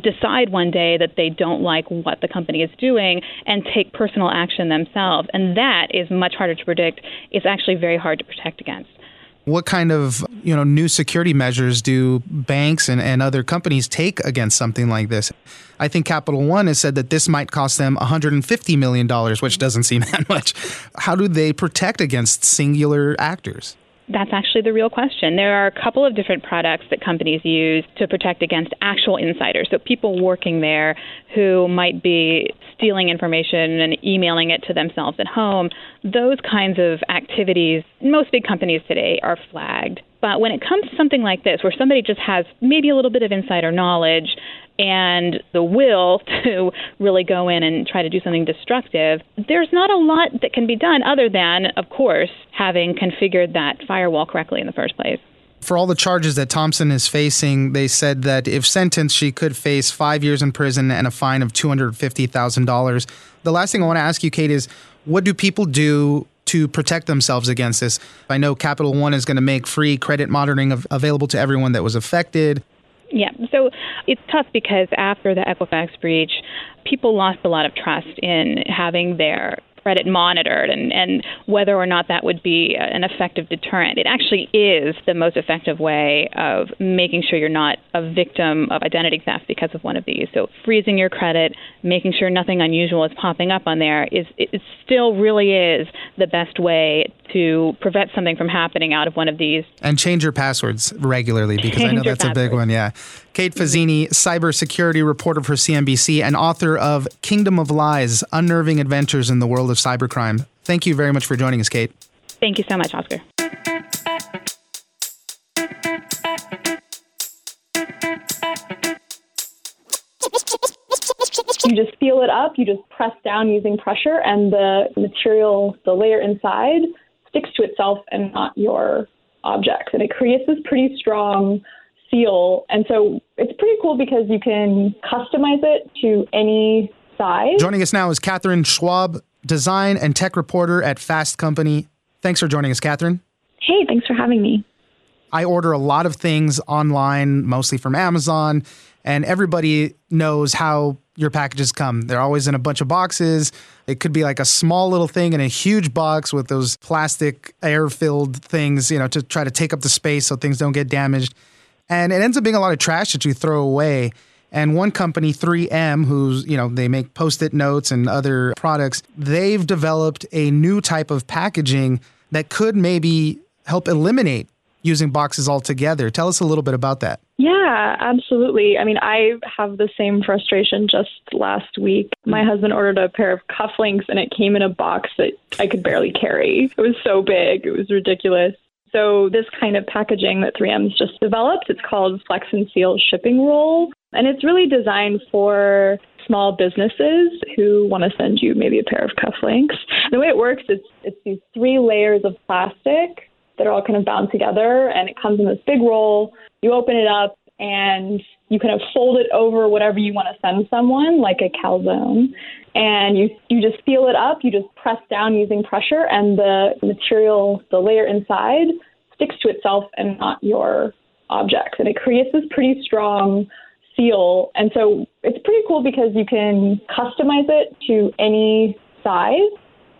decide 0.00 0.50
one 0.50 0.70
day 0.70 0.96
that 0.98 1.14
they 1.16 1.28
don't 1.28 1.62
like 1.62 1.90
what 1.90 2.20
the 2.20 2.28
company 2.28 2.62
is 2.62 2.70
doing 2.78 3.22
and 3.46 3.66
take 3.74 3.92
personal 3.92 4.30
action 4.30 4.68
themselves. 4.68 5.28
And 5.32 5.56
that 5.56 5.88
is 5.90 6.10
much 6.10 6.34
harder 6.34 6.54
to 6.54 6.64
predict. 6.64 7.00
It's 7.30 7.46
actually 7.46 7.76
very 7.76 7.96
hard 7.96 8.18
to 8.18 8.24
protect 8.24 8.60
against. 8.60 8.90
What 9.44 9.64
kind 9.64 9.92
of 9.92 10.26
you 10.42 10.56
know 10.56 10.64
new 10.64 10.88
security 10.88 11.32
measures 11.32 11.80
do 11.80 12.20
banks 12.26 12.88
and, 12.88 13.00
and 13.00 13.22
other 13.22 13.44
companies 13.44 13.86
take 13.86 14.18
against 14.20 14.56
something 14.56 14.88
like 14.88 15.08
this? 15.08 15.32
I 15.78 15.86
think 15.86 16.04
Capital 16.04 16.44
One 16.44 16.66
has 16.66 16.80
said 16.80 16.96
that 16.96 17.10
this 17.10 17.28
might 17.28 17.52
cost 17.52 17.78
them 17.78 17.96
$150 17.96 18.76
million, 18.76 19.06
which 19.36 19.58
doesn't 19.58 19.84
seem 19.84 20.00
that 20.12 20.28
much. 20.28 20.52
How 20.96 21.14
do 21.14 21.28
they 21.28 21.52
protect 21.52 22.00
against 22.00 22.44
singular 22.44 23.14
actors? 23.20 23.76
That's 24.08 24.30
actually 24.32 24.62
the 24.62 24.72
real 24.72 24.88
question. 24.88 25.34
There 25.34 25.56
are 25.56 25.66
a 25.66 25.72
couple 25.72 26.04
of 26.04 26.14
different 26.14 26.44
products 26.44 26.84
that 26.90 27.00
companies 27.00 27.40
use 27.44 27.84
to 27.96 28.06
protect 28.06 28.40
against 28.40 28.72
actual 28.80 29.16
insiders. 29.16 29.68
So 29.70 29.78
people 29.78 30.22
working 30.22 30.60
there 30.60 30.96
who 31.34 31.66
might 31.66 32.02
be 32.02 32.50
stealing 32.76 33.08
information 33.08 33.80
and 33.80 33.96
emailing 34.04 34.50
it 34.50 34.62
to 34.68 34.74
themselves 34.74 35.18
at 35.18 35.26
home. 35.26 35.70
Those 36.04 36.38
kinds 36.48 36.78
of 36.78 37.00
activities, 37.08 37.82
most 38.00 38.30
big 38.30 38.46
companies 38.46 38.80
today 38.86 39.18
are 39.24 39.36
flagged. 39.50 40.00
But 40.20 40.40
when 40.40 40.52
it 40.52 40.60
comes 40.60 40.84
to 40.88 40.96
something 40.96 41.22
like 41.22 41.44
this, 41.44 41.60
where 41.62 41.74
somebody 41.76 42.02
just 42.02 42.20
has 42.20 42.46
maybe 42.60 42.90
a 42.90 42.96
little 42.96 43.10
bit 43.10 43.22
of 43.22 43.32
insider 43.32 43.72
knowledge 43.72 44.36
and 44.78 45.42
the 45.52 45.62
will 45.62 46.18
to 46.44 46.70
really 46.98 47.24
go 47.24 47.48
in 47.48 47.62
and 47.62 47.86
try 47.86 48.02
to 48.02 48.08
do 48.08 48.20
something 48.20 48.44
destructive, 48.44 49.20
there's 49.48 49.68
not 49.72 49.90
a 49.90 49.96
lot 49.96 50.40
that 50.42 50.52
can 50.52 50.66
be 50.66 50.76
done 50.76 51.02
other 51.02 51.28
than, 51.28 51.66
of 51.76 51.88
course, 51.88 52.30
having 52.52 52.94
configured 52.94 53.52
that 53.52 53.76
firewall 53.86 54.26
correctly 54.26 54.60
in 54.60 54.66
the 54.66 54.72
first 54.72 54.96
place. 54.96 55.20
For 55.60 55.76
all 55.76 55.86
the 55.86 55.94
charges 55.94 56.36
that 56.36 56.48
Thompson 56.48 56.92
is 56.92 57.08
facing, 57.08 57.72
they 57.72 57.88
said 57.88 58.22
that 58.22 58.46
if 58.46 58.66
sentenced, 58.66 59.16
she 59.16 59.32
could 59.32 59.56
face 59.56 59.90
five 59.90 60.22
years 60.22 60.42
in 60.42 60.52
prison 60.52 60.90
and 60.90 61.06
a 61.06 61.10
fine 61.10 61.42
of 61.42 61.52
$250,000. 61.52 63.06
The 63.42 63.52
last 63.52 63.72
thing 63.72 63.82
I 63.82 63.86
want 63.86 63.96
to 63.96 64.02
ask 64.02 64.22
you, 64.22 64.30
Kate, 64.30 64.50
is 64.50 64.68
what 65.06 65.24
do 65.24 65.34
people 65.34 65.64
do 65.64 66.26
to 66.46 66.68
protect 66.68 67.06
themselves 67.06 67.48
against 67.48 67.80
this? 67.80 67.98
I 68.30 68.38
know 68.38 68.54
Capital 68.54 68.94
One 68.94 69.14
is 69.14 69.24
going 69.24 69.36
to 69.36 69.42
make 69.42 69.66
free 69.66 69.96
credit 69.96 70.28
monitoring 70.28 70.72
av- 70.72 70.86
available 70.90 71.26
to 71.28 71.38
everyone 71.38 71.72
that 71.72 71.82
was 71.82 71.96
affected. 71.96 72.62
Yeah, 73.10 73.30
so 73.52 73.70
it's 74.06 74.20
tough 74.30 74.46
because 74.52 74.88
after 74.96 75.34
the 75.34 75.42
Equifax 75.42 76.00
breach, 76.00 76.32
people 76.84 77.16
lost 77.16 77.38
a 77.44 77.48
lot 77.48 77.66
of 77.66 77.74
trust 77.74 78.18
in 78.18 78.58
having 78.66 79.16
their 79.16 79.58
credit 79.86 80.04
monitored 80.04 80.68
and, 80.68 80.92
and 80.92 81.24
whether 81.46 81.76
or 81.76 81.86
not 81.86 82.08
that 82.08 82.24
would 82.24 82.42
be 82.42 82.76
an 82.76 83.04
effective 83.04 83.48
deterrent. 83.48 83.98
It 83.98 84.06
actually 84.08 84.48
is 84.52 84.96
the 85.06 85.14
most 85.14 85.36
effective 85.36 85.78
way 85.78 86.28
of 86.34 86.70
making 86.80 87.22
sure 87.22 87.38
you're 87.38 87.48
not 87.48 87.78
a 87.94 88.02
victim 88.12 88.66
of 88.72 88.82
identity 88.82 89.22
theft 89.24 89.44
because 89.46 89.70
of 89.74 89.84
one 89.84 89.96
of 89.96 90.04
these. 90.04 90.26
So 90.34 90.48
freezing 90.64 90.98
your 90.98 91.08
credit, 91.08 91.54
making 91.84 92.14
sure 92.18 92.30
nothing 92.30 92.60
unusual 92.60 93.04
is 93.04 93.12
popping 93.14 93.52
up 93.52 93.62
on 93.66 93.78
there 93.78 94.08
is 94.10 94.26
it 94.36 94.60
still 94.84 95.14
really 95.14 95.52
is 95.52 95.86
the 96.18 96.26
best 96.26 96.58
way 96.58 97.12
to 97.32 97.76
prevent 97.80 98.10
something 98.12 98.36
from 98.36 98.48
happening 98.48 98.92
out 98.92 99.06
of 99.06 99.14
one 99.14 99.28
of 99.28 99.38
these. 99.38 99.62
And 99.82 99.96
change 99.96 100.24
your 100.24 100.32
passwords 100.32 100.92
regularly 100.98 101.58
because 101.58 101.76
change 101.76 101.92
I 101.92 101.94
know 101.94 102.02
that's 102.02 102.24
a 102.24 102.32
big 102.34 102.52
one. 102.52 102.70
Yeah. 102.70 102.90
Kate 103.36 103.54
Fazzini, 103.54 104.08
cybersecurity 104.08 105.06
reporter 105.06 105.42
for 105.42 105.56
CNBC 105.56 106.22
and 106.22 106.34
author 106.34 106.78
of 106.78 107.06
Kingdom 107.20 107.58
of 107.58 107.70
Lies 107.70 108.24
Unnerving 108.32 108.80
Adventures 108.80 109.28
in 109.28 109.40
the 109.40 109.46
World 109.46 109.70
of 109.70 109.76
Cybercrime. 109.76 110.46
Thank 110.64 110.86
you 110.86 110.94
very 110.94 111.12
much 111.12 111.26
for 111.26 111.36
joining 111.36 111.60
us, 111.60 111.68
Kate. 111.68 111.92
Thank 112.40 112.56
you 112.56 112.64
so 112.66 112.78
much, 112.78 112.94
Oscar. 112.94 113.20
You 121.66 121.76
just 121.76 121.98
feel 121.98 122.22
it 122.22 122.30
up, 122.30 122.54
you 122.56 122.64
just 122.64 122.88
press 122.88 123.12
down 123.22 123.50
using 123.50 123.76
pressure, 123.76 124.22
and 124.24 124.50
the 124.50 124.84
material, 124.96 125.76
the 125.84 125.92
layer 125.92 126.22
inside, 126.22 126.80
sticks 127.28 127.50
to 127.56 127.64
itself 127.64 127.98
and 128.10 128.32
not 128.32 128.56
your 128.56 129.08
objects. 129.44 129.90
And 129.92 130.00
it 130.00 130.08
creates 130.08 130.44
this 130.46 130.56
pretty 130.64 130.96
strong 130.96 131.60
seal. 132.10 132.64
And 132.70 132.86
so 132.88 133.20
it's 133.38 133.52
pretty 133.58 133.76
cool 133.82 133.96
because 133.96 134.24
you 134.28 134.40
can 134.40 134.94
customize 135.04 135.62
it 135.62 135.90
to 136.02 136.26
any 136.32 136.92
size. 137.18 137.58
Joining 137.58 137.82
us 137.82 137.92
now 137.92 138.10
is 138.10 138.18
Katharine 138.18 138.64
Schwab, 138.64 139.22
design 139.44 139.96
and 139.96 140.14
tech 140.16 140.36
reporter 140.36 140.82
at 140.82 140.98
Fast 140.98 141.38
Company. 141.38 141.88
Thanks 142.22 142.40
for 142.40 142.48
joining 142.48 142.70
us, 142.70 142.80
Katharine. 142.80 143.20
Hey, 143.60 143.84
thanks 143.86 144.06
for 144.06 144.14
having 144.14 144.42
me. 144.42 144.64
I 145.32 145.44
order 145.44 145.72
a 145.72 145.78
lot 145.78 146.06
of 146.06 146.16
things 146.16 146.60
online, 146.66 147.44
mostly 147.44 147.78
from 147.78 147.94
Amazon, 147.94 148.62
and 149.04 149.24
everybody 149.24 149.94
knows 150.10 150.54
how 150.54 150.96
your 151.16 151.30
packages 151.30 151.72
come. 151.72 152.02
They're 152.02 152.20
always 152.20 152.46
in 152.46 152.54
a 152.54 152.58
bunch 152.58 152.80
of 152.80 152.88
boxes. 152.88 153.52
It 153.86 154.00
could 154.00 154.12
be 154.12 154.22
like 154.22 154.38
a 154.38 154.44
small 154.44 154.88
little 154.88 155.08
thing 155.08 155.32
in 155.32 155.40
a 155.40 155.48
huge 155.48 155.92
box 155.92 156.32
with 156.32 156.48
those 156.48 156.76
plastic 156.76 157.54
air 157.62 157.88
filled 157.88 158.42
things, 158.42 158.90
you 158.90 158.98
know, 158.98 159.08
to 159.08 159.22
try 159.22 159.44
to 159.44 159.50
take 159.50 159.72
up 159.72 159.80
the 159.80 159.88
space 159.88 160.26
so 160.26 160.36
things 160.36 160.58
don't 160.58 160.72
get 160.72 160.88
damaged. 160.88 161.34
And 161.88 162.12
it 162.12 162.22
ends 162.22 162.36
up 162.36 162.44
being 162.44 162.56
a 162.56 162.60
lot 162.60 162.72
of 162.72 162.78
trash 162.78 163.12
that 163.12 163.24
you 163.24 163.32
throw 163.32 163.62
away. 163.62 164.12
And 164.52 164.74
one 164.74 164.90
company, 164.90 165.32
3M, 165.32 166.04
who's, 166.04 166.46
you 166.46 166.56
know, 166.56 166.68
they 166.68 166.88
make 166.88 167.14
post 167.14 167.42
it 167.42 167.52
notes 167.52 167.90
and 167.90 168.08
other 168.08 168.54
products, 168.56 169.02
they've 169.16 169.66
developed 169.66 170.24
a 170.32 170.50
new 170.50 170.80
type 170.80 171.10
of 171.10 171.26
packaging 171.26 172.00
that 172.30 172.48
could 172.48 172.76
maybe 172.76 173.38
help 173.66 173.88
eliminate 173.88 174.48
using 174.82 175.10
boxes 175.10 175.48
altogether. 175.48 176.10
Tell 176.10 176.28
us 176.28 176.40
a 176.40 176.44
little 176.44 176.62
bit 176.62 176.74
about 176.74 177.00
that. 177.00 177.20
Yeah, 177.38 177.96
absolutely. 177.98 178.78
I 178.78 178.84
mean, 178.84 178.98
I 179.02 179.32
have 179.56 179.76
the 179.76 179.88
same 179.98 180.22
frustration 180.22 180.86
just 180.88 181.10
last 181.32 181.76
week. 181.76 182.12
My 182.24 182.44
husband 182.44 182.72
ordered 182.72 182.96
a 182.96 183.08
pair 183.08 183.32
of 183.32 183.40
cufflinks 183.48 184.04
and 184.08 184.18
it 184.18 184.30
came 184.36 184.56
in 184.56 184.62
a 184.62 184.68
box 184.68 185.10
that 185.18 185.32
I 185.58 185.66
could 185.66 185.82
barely 185.82 186.12
carry. 186.12 186.70
It 186.76 186.80
was 186.80 186.94
so 187.04 187.20
big, 187.20 187.66
it 187.66 187.72
was 187.72 187.90
ridiculous. 187.90 188.54
So, 188.92 189.28
this 189.30 189.44
kind 189.60 189.76
of 189.76 189.86
packaging 189.86 190.40
that 190.42 190.54
3M's 190.54 190.96
just 190.96 191.20
developed, 191.20 191.66
it's 191.68 191.80
called 191.88 192.22
Flex 192.26 192.46
and 192.52 192.66
Seal 192.72 192.96
Shipping 193.10 193.44
Roll. 193.44 193.92
And 194.12 194.26
it's 194.26 194.44
really 194.44 194.66
designed 194.66 195.20
for 195.30 195.98
small 196.26 196.56
businesses 196.56 197.30
who 197.56 197.86
want 197.88 198.04
to 198.04 198.10
send 198.16 198.38
you 198.40 198.54
maybe 198.54 198.78
a 198.78 198.84
pair 198.84 199.04
of 199.04 199.10
cufflinks. 199.12 199.76
The 200.10 200.18
way 200.18 200.26
it 200.26 200.36
works 200.36 200.62
is 200.68 200.80
it's 201.04 201.16
these 201.24 201.38
three 201.54 201.78
layers 201.78 202.22
of 202.24 202.34
plastic 202.46 203.30
that 203.58 203.66
are 203.66 203.70
all 203.70 203.82
kind 203.84 203.96
of 203.96 204.04
bound 204.04 204.30
together, 204.30 204.88
and 204.88 205.08
it 205.08 205.16
comes 205.20 205.40
in 205.40 205.46
this 205.46 205.58
big 205.66 205.80
roll. 205.80 206.32
You 206.62 206.72
open 206.72 206.96
it 206.96 207.06
up, 207.06 207.36
and 207.58 208.20
you 208.48 208.60
kind 208.60 208.74
of 208.74 208.80
fold 208.92 209.18
it 209.18 209.26
over 209.32 209.68
whatever 209.68 209.98
you 209.98 210.12
want 210.12 210.28
to 210.28 210.40
send 210.40 210.66
someone, 210.68 211.20
like 211.20 211.38
a 211.40 211.50
calzone, 211.64 212.28
and 212.76 213.16
you 213.16 213.30
you 213.48 213.62
just 213.62 213.82
seal 213.86 214.06
it 214.06 214.14
up. 214.14 214.38
You 214.42 214.50
just 214.52 214.72
press 214.76 214.98
down 215.10 215.34
using 215.34 215.62
pressure, 215.62 216.06
and 216.10 216.38
the 216.38 216.74
material, 216.82 217.62
the 217.70 217.78
layer 217.78 218.06
inside, 218.06 218.68
sticks 219.14 219.34
to 219.40 219.48
itself 219.48 219.84
and 219.96 220.18
not 220.18 220.38
your 220.42 220.92
objects, 221.30 221.78
and 221.78 221.88
it 221.88 221.96
creates 221.96 222.28
this 222.32 222.44
pretty 222.50 222.82
strong 222.84 223.46
seal. 223.96 224.50
And 224.54 224.70
so 224.74 225.06
it's 225.22 225.38
pretty 225.42 225.62
cool 225.66 225.82
because 225.82 226.10
you 226.14 226.26
can 226.26 226.78
customize 226.90 227.48
it 227.48 227.74
to 227.88 228.12
any 228.18 228.76
size. 229.02 229.50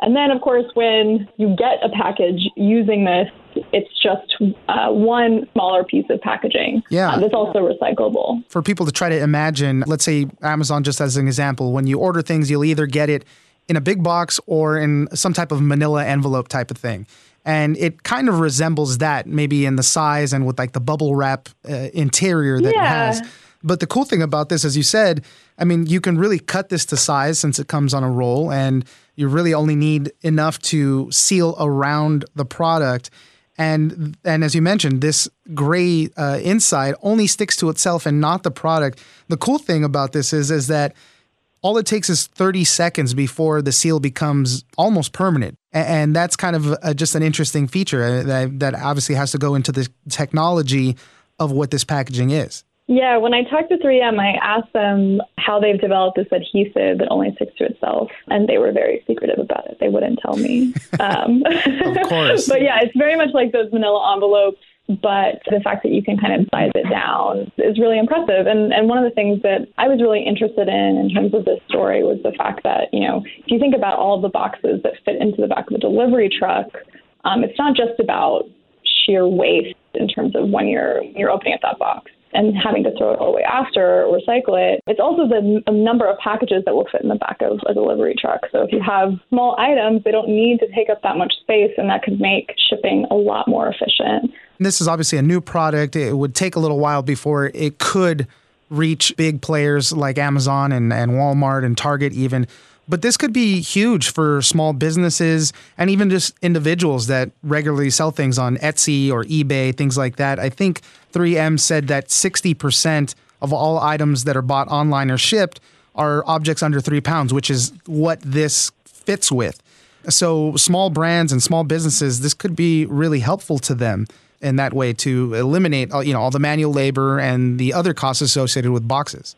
And 0.02 0.14
then, 0.14 0.30
of 0.30 0.42
course, 0.42 0.66
when 0.74 1.26
you 1.38 1.56
get 1.56 1.82
a 1.82 1.88
package 1.88 2.42
using 2.56 3.06
this, 3.06 3.28
it's 3.72 3.90
just 4.02 4.36
uh, 4.68 4.88
one 4.90 5.48
smaller 5.52 5.84
piece 5.84 6.06
of 6.10 6.20
packaging 6.20 6.82
Yeah. 6.90 7.10
uh, 7.12 7.20
that's 7.20 7.34
also 7.34 7.58
recyclable. 7.60 8.42
For 8.50 8.62
people 8.62 8.86
to 8.86 8.92
try 8.92 9.08
to 9.08 9.18
imagine, 9.20 9.84
let's 9.86 10.04
say 10.04 10.26
Amazon, 10.42 10.82
just 10.84 11.00
as 11.00 11.16
an 11.16 11.26
example, 11.26 11.72
when 11.72 11.86
you 11.86 11.98
order 11.98 12.22
things, 12.22 12.50
you'll 12.50 12.64
either 12.64 12.86
get 12.86 13.08
it 13.10 13.24
in 13.68 13.76
a 13.76 13.80
big 13.80 14.02
box 14.02 14.38
or 14.46 14.78
in 14.78 15.08
some 15.14 15.32
type 15.32 15.50
of 15.52 15.60
manila 15.60 16.04
envelope 16.04 16.48
type 16.48 16.70
of 16.70 16.76
thing. 16.76 17.06
And 17.44 17.76
it 17.76 18.02
kind 18.02 18.28
of 18.28 18.40
resembles 18.40 18.98
that, 18.98 19.26
maybe 19.26 19.66
in 19.66 19.76
the 19.76 19.82
size 19.84 20.32
and 20.32 20.46
with 20.46 20.58
like 20.58 20.72
the 20.72 20.80
bubble 20.80 21.14
wrap 21.14 21.48
uh, 21.68 21.88
interior 21.94 22.60
that 22.60 22.74
Yeah. 22.74 22.82
it 22.82 22.86
has. 22.88 23.28
But 23.62 23.80
the 23.80 23.86
cool 23.86 24.04
thing 24.04 24.22
about 24.22 24.48
this, 24.48 24.64
as 24.64 24.76
you 24.76 24.82
said, 24.82 25.24
I 25.58 25.64
mean, 25.64 25.86
you 25.86 26.00
can 26.00 26.18
really 26.18 26.38
cut 26.38 26.68
this 26.68 26.84
to 26.86 26.96
size 26.96 27.38
since 27.38 27.58
it 27.58 27.66
comes 27.68 27.94
on 27.94 28.04
a 28.04 28.10
roll, 28.10 28.52
and 28.52 28.84
you 29.16 29.26
really 29.28 29.54
only 29.54 29.74
need 29.74 30.12
enough 30.22 30.58
to 30.72 31.10
seal 31.10 31.56
around 31.58 32.24
the 32.36 32.44
product. 32.44 33.10
And 33.58 34.16
and 34.24 34.44
as 34.44 34.54
you 34.54 34.62
mentioned, 34.62 35.00
this 35.00 35.28
gray 35.54 36.10
uh, 36.16 36.38
inside 36.42 36.94
only 37.02 37.26
sticks 37.26 37.56
to 37.56 37.70
itself 37.70 38.06
and 38.06 38.20
not 38.20 38.42
the 38.42 38.50
product. 38.50 39.00
The 39.28 39.36
cool 39.36 39.58
thing 39.58 39.84
about 39.84 40.12
this 40.12 40.32
is 40.32 40.50
is 40.50 40.66
that 40.66 40.94
all 41.62 41.78
it 41.78 41.86
takes 41.86 42.08
is 42.10 42.26
30 42.28 42.64
seconds 42.64 43.14
before 43.14 43.62
the 43.62 43.72
seal 43.72 43.98
becomes 43.98 44.64
almost 44.76 45.12
permanent. 45.12 45.56
A- 45.72 45.78
And 45.78 46.14
that's 46.14 46.36
kind 46.36 46.54
of 46.54 46.72
uh 46.82 46.94
just 46.94 47.14
an 47.14 47.22
interesting 47.22 47.66
feature 47.68 48.04
uh, 48.04 48.22
that, 48.24 48.60
that 48.60 48.74
obviously 48.74 49.14
has 49.14 49.30
to 49.32 49.38
go 49.38 49.54
into 49.54 49.72
the 49.72 49.88
technology 50.10 50.96
of 51.38 51.50
what 51.50 51.70
this 51.70 51.84
packaging 51.84 52.30
is. 52.30 52.62
Yeah, 52.88 53.16
when 53.16 53.34
I 53.34 53.42
talked 53.42 53.68
to 53.70 53.78
3M, 53.78 54.20
I 54.20 54.38
asked 54.40 54.72
them 54.72 55.20
how 55.38 55.58
they've 55.58 55.80
developed 55.80 56.16
this 56.16 56.30
adhesive 56.30 56.98
that 56.98 57.08
only 57.10 57.34
sticks 57.34 57.56
to 57.58 57.64
itself, 57.64 58.10
and 58.28 58.48
they 58.48 58.58
were 58.58 58.70
very 58.70 59.02
secretive 59.08 59.40
about 59.40 59.66
it. 59.66 59.78
They 59.80 59.88
wouldn't 59.88 60.20
tell 60.20 60.36
me. 60.36 60.74
Um, 60.98 61.42
Of 61.46 62.08
course. 62.08 62.48
but 62.48 62.62
yeah, 62.62 62.80
it's 62.80 62.96
very 62.96 63.16
much 63.16 63.28
like 63.34 63.52
those 63.52 63.70
manila 63.70 64.14
envelopes, 64.14 64.58
but 64.88 65.42
the 65.50 65.60
fact 65.62 65.82
that 65.82 65.92
you 65.92 66.02
can 66.02 66.16
kind 66.16 66.40
of 66.40 66.48
size 66.50 66.70
it 66.74 66.88
down 66.88 67.52
is 67.58 67.78
really 67.78 67.98
impressive. 67.98 68.46
And 68.46 68.72
and 68.72 68.88
one 68.88 68.98
of 68.98 69.04
the 69.04 69.14
things 69.14 69.42
that 69.42 69.68
I 69.78 69.88
was 69.88 70.00
really 70.00 70.24
interested 70.24 70.68
in 70.68 70.96
in 70.96 71.10
terms 71.12 71.34
of 71.34 71.44
this 71.44 71.60
story 71.68 72.02
was 72.02 72.18
the 72.22 72.32
fact 72.32 72.62
that 72.64 72.88
you 72.92 73.06
know 73.06 73.22
if 73.24 73.44
you 73.48 73.58
think 73.58 73.74
about 73.74 73.98
all 73.98 74.16
of 74.16 74.22
the 74.22 74.28
boxes 74.28 74.80
that 74.84 74.94
fit 75.04 75.20
into 75.20 75.42
the 75.42 75.48
back 75.48 75.68
of 75.70 75.76
a 75.76 75.78
delivery 75.78 76.30
truck, 76.30 76.66
um, 77.24 77.44
it's 77.44 77.58
not 77.58 77.76
just 77.76 78.00
about 78.00 78.44
sheer 79.04 79.28
waste 79.28 79.76
in 79.94 80.08
terms 80.08 80.34
of 80.34 80.48
when 80.48 80.66
you're 80.66 81.02
you're 81.02 81.30
opening 81.30 81.54
up 81.54 81.60
that 81.62 81.78
box 81.78 82.10
and 82.36 82.54
having 82.56 82.84
to 82.84 82.96
throw 82.96 83.14
it 83.14 83.18
away 83.20 83.42
after 83.42 84.04
or 84.04 84.18
recycle 84.18 84.54
it. 84.56 84.80
It's 84.86 85.00
also 85.00 85.26
the 85.26 85.62
n- 85.66 85.84
number 85.84 86.06
of 86.08 86.18
packages 86.18 86.62
that 86.66 86.74
will 86.74 86.86
fit 86.92 87.02
in 87.02 87.08
the 87.08 87.16
back 87.16 87.40
of 87.40 87.58
a 87.66 87.74
delivery 87.74 88.14
truck. 88.18 88.40
So 88.52 88.62
if 88.62 88.72
you 88.72 88.80
have 88.82 89.14
small 89.30 89.56
items, 89.58 90.04
they 90.04 90.12
don't 90.12 90.28
need 90.28 90.60
to 90.60 90.68
take 90.74 90.90
up 90.90 91.02
that 91.02 91.16
much 91.16 91.32
space, 91.40 91.72
and 91.76 91.88
that 91.88 92.02
could 92.02 92.20
make 92.20 92.52
shipping 92.68 93.06
a 93.10 93.14
lot 93.14 93.48
more 93.48 93.68
efficient. 93.68 94.32
This 94.58 94.80
is 94.80 94.88
obviously 94.88 95.18
a 95.18 95.22
new 95.22 95.40
product. 95.40 95.96
It 95.96 96.16
would 96.16 96.34
take 96.34 96.56
a 96.56 96.60
little 96.60 96.78
while 96.78 97.02
before 97.02 97.50
it 97.54 97.78
could 97.78 98.26
reach 98.70 99.16
big 99.16 99.42
players 99.42 99.92
like 99.92 100.18
Amazon 100.18 100.72
and, 100.72 100.92
and 100.92 101.12
Walmart 101.12 101.64
and 101.64 101.76
Target, 101.76 102.12
even. 102.12 102.46
But 102.88 103.02
this 103.02 103.16
could 103.16 103.32
be 103.32 103.60
huge 103.60 104.12
for 104.12 104.40
small 104.42 104.72
businesses 104.72 105.52
and 105.76 105.90
even 105.90 106.08
just 106.08 106.34
individuals 106.40 107.08
that 107.08 107.30
regularly 107.42 107.90
sell 107.90 108.12
things 108.12 108.38
on 108.38 108.56
Etsy 108.58 109.10
or 109.10 109.24
eBay, 109.24 109.76
things 109.76 109.98
like 109.98 110.16
that. 110.16 110.38
I 110.38 110.50
think 110.50 110.82
3M 111.12 111.58
said 111.58 111.88
that 111.88 112.08
60% 112.08 113.14
of 113.42 113.52
all 113.52 113.78
items 113.78 114.24
that 114.24 114.36
are 114.36 114.42
bought 114.42 114.68
online 114.68 115.10
or 115.10 115.18
shipped 115.18 115.60
are 115.94 116.22
objects 116.26 116.62
under 116.62 116.80
three 116.80 117.00
pounds, 117.00 117.32
which 117.32 117.50
is 117.50 117.72
what 117.86 118.20
this 118.20 118.70
fits 118.84 119.32
with. 119.32 119.60
So 120.08 120.54
small 120.56 120.90
brands 120.90 121.32
and 121.32 121.42
small 121.42 121.64
businesses, 121.64 122.20
this 122.20 122.34
could 122.34 122.54
be 122.54 122.86
really 122.86 123.20
helpful 123.20 123.58
to 123.60 123.74
them 123.74 124.06
in 124.40 124.56
that 124.56 124.72
way 124.72 124.92
to 124.92 125.34
eliminate, 125.34 125.92
uh, 125.92 126.00
you 126.00 126.12
know, 126.12 126.20
all 126.20 126.30
the 126.30 126.38
manual 126.38 126.72
labor 126.72 127.18
and 127.18 127.58
the 127.58 127.72
other 127.72 127.94
costs 127.94 128.22
associated 128.22 128.70
with 128.70 128.86
boxes. 128.86 129.34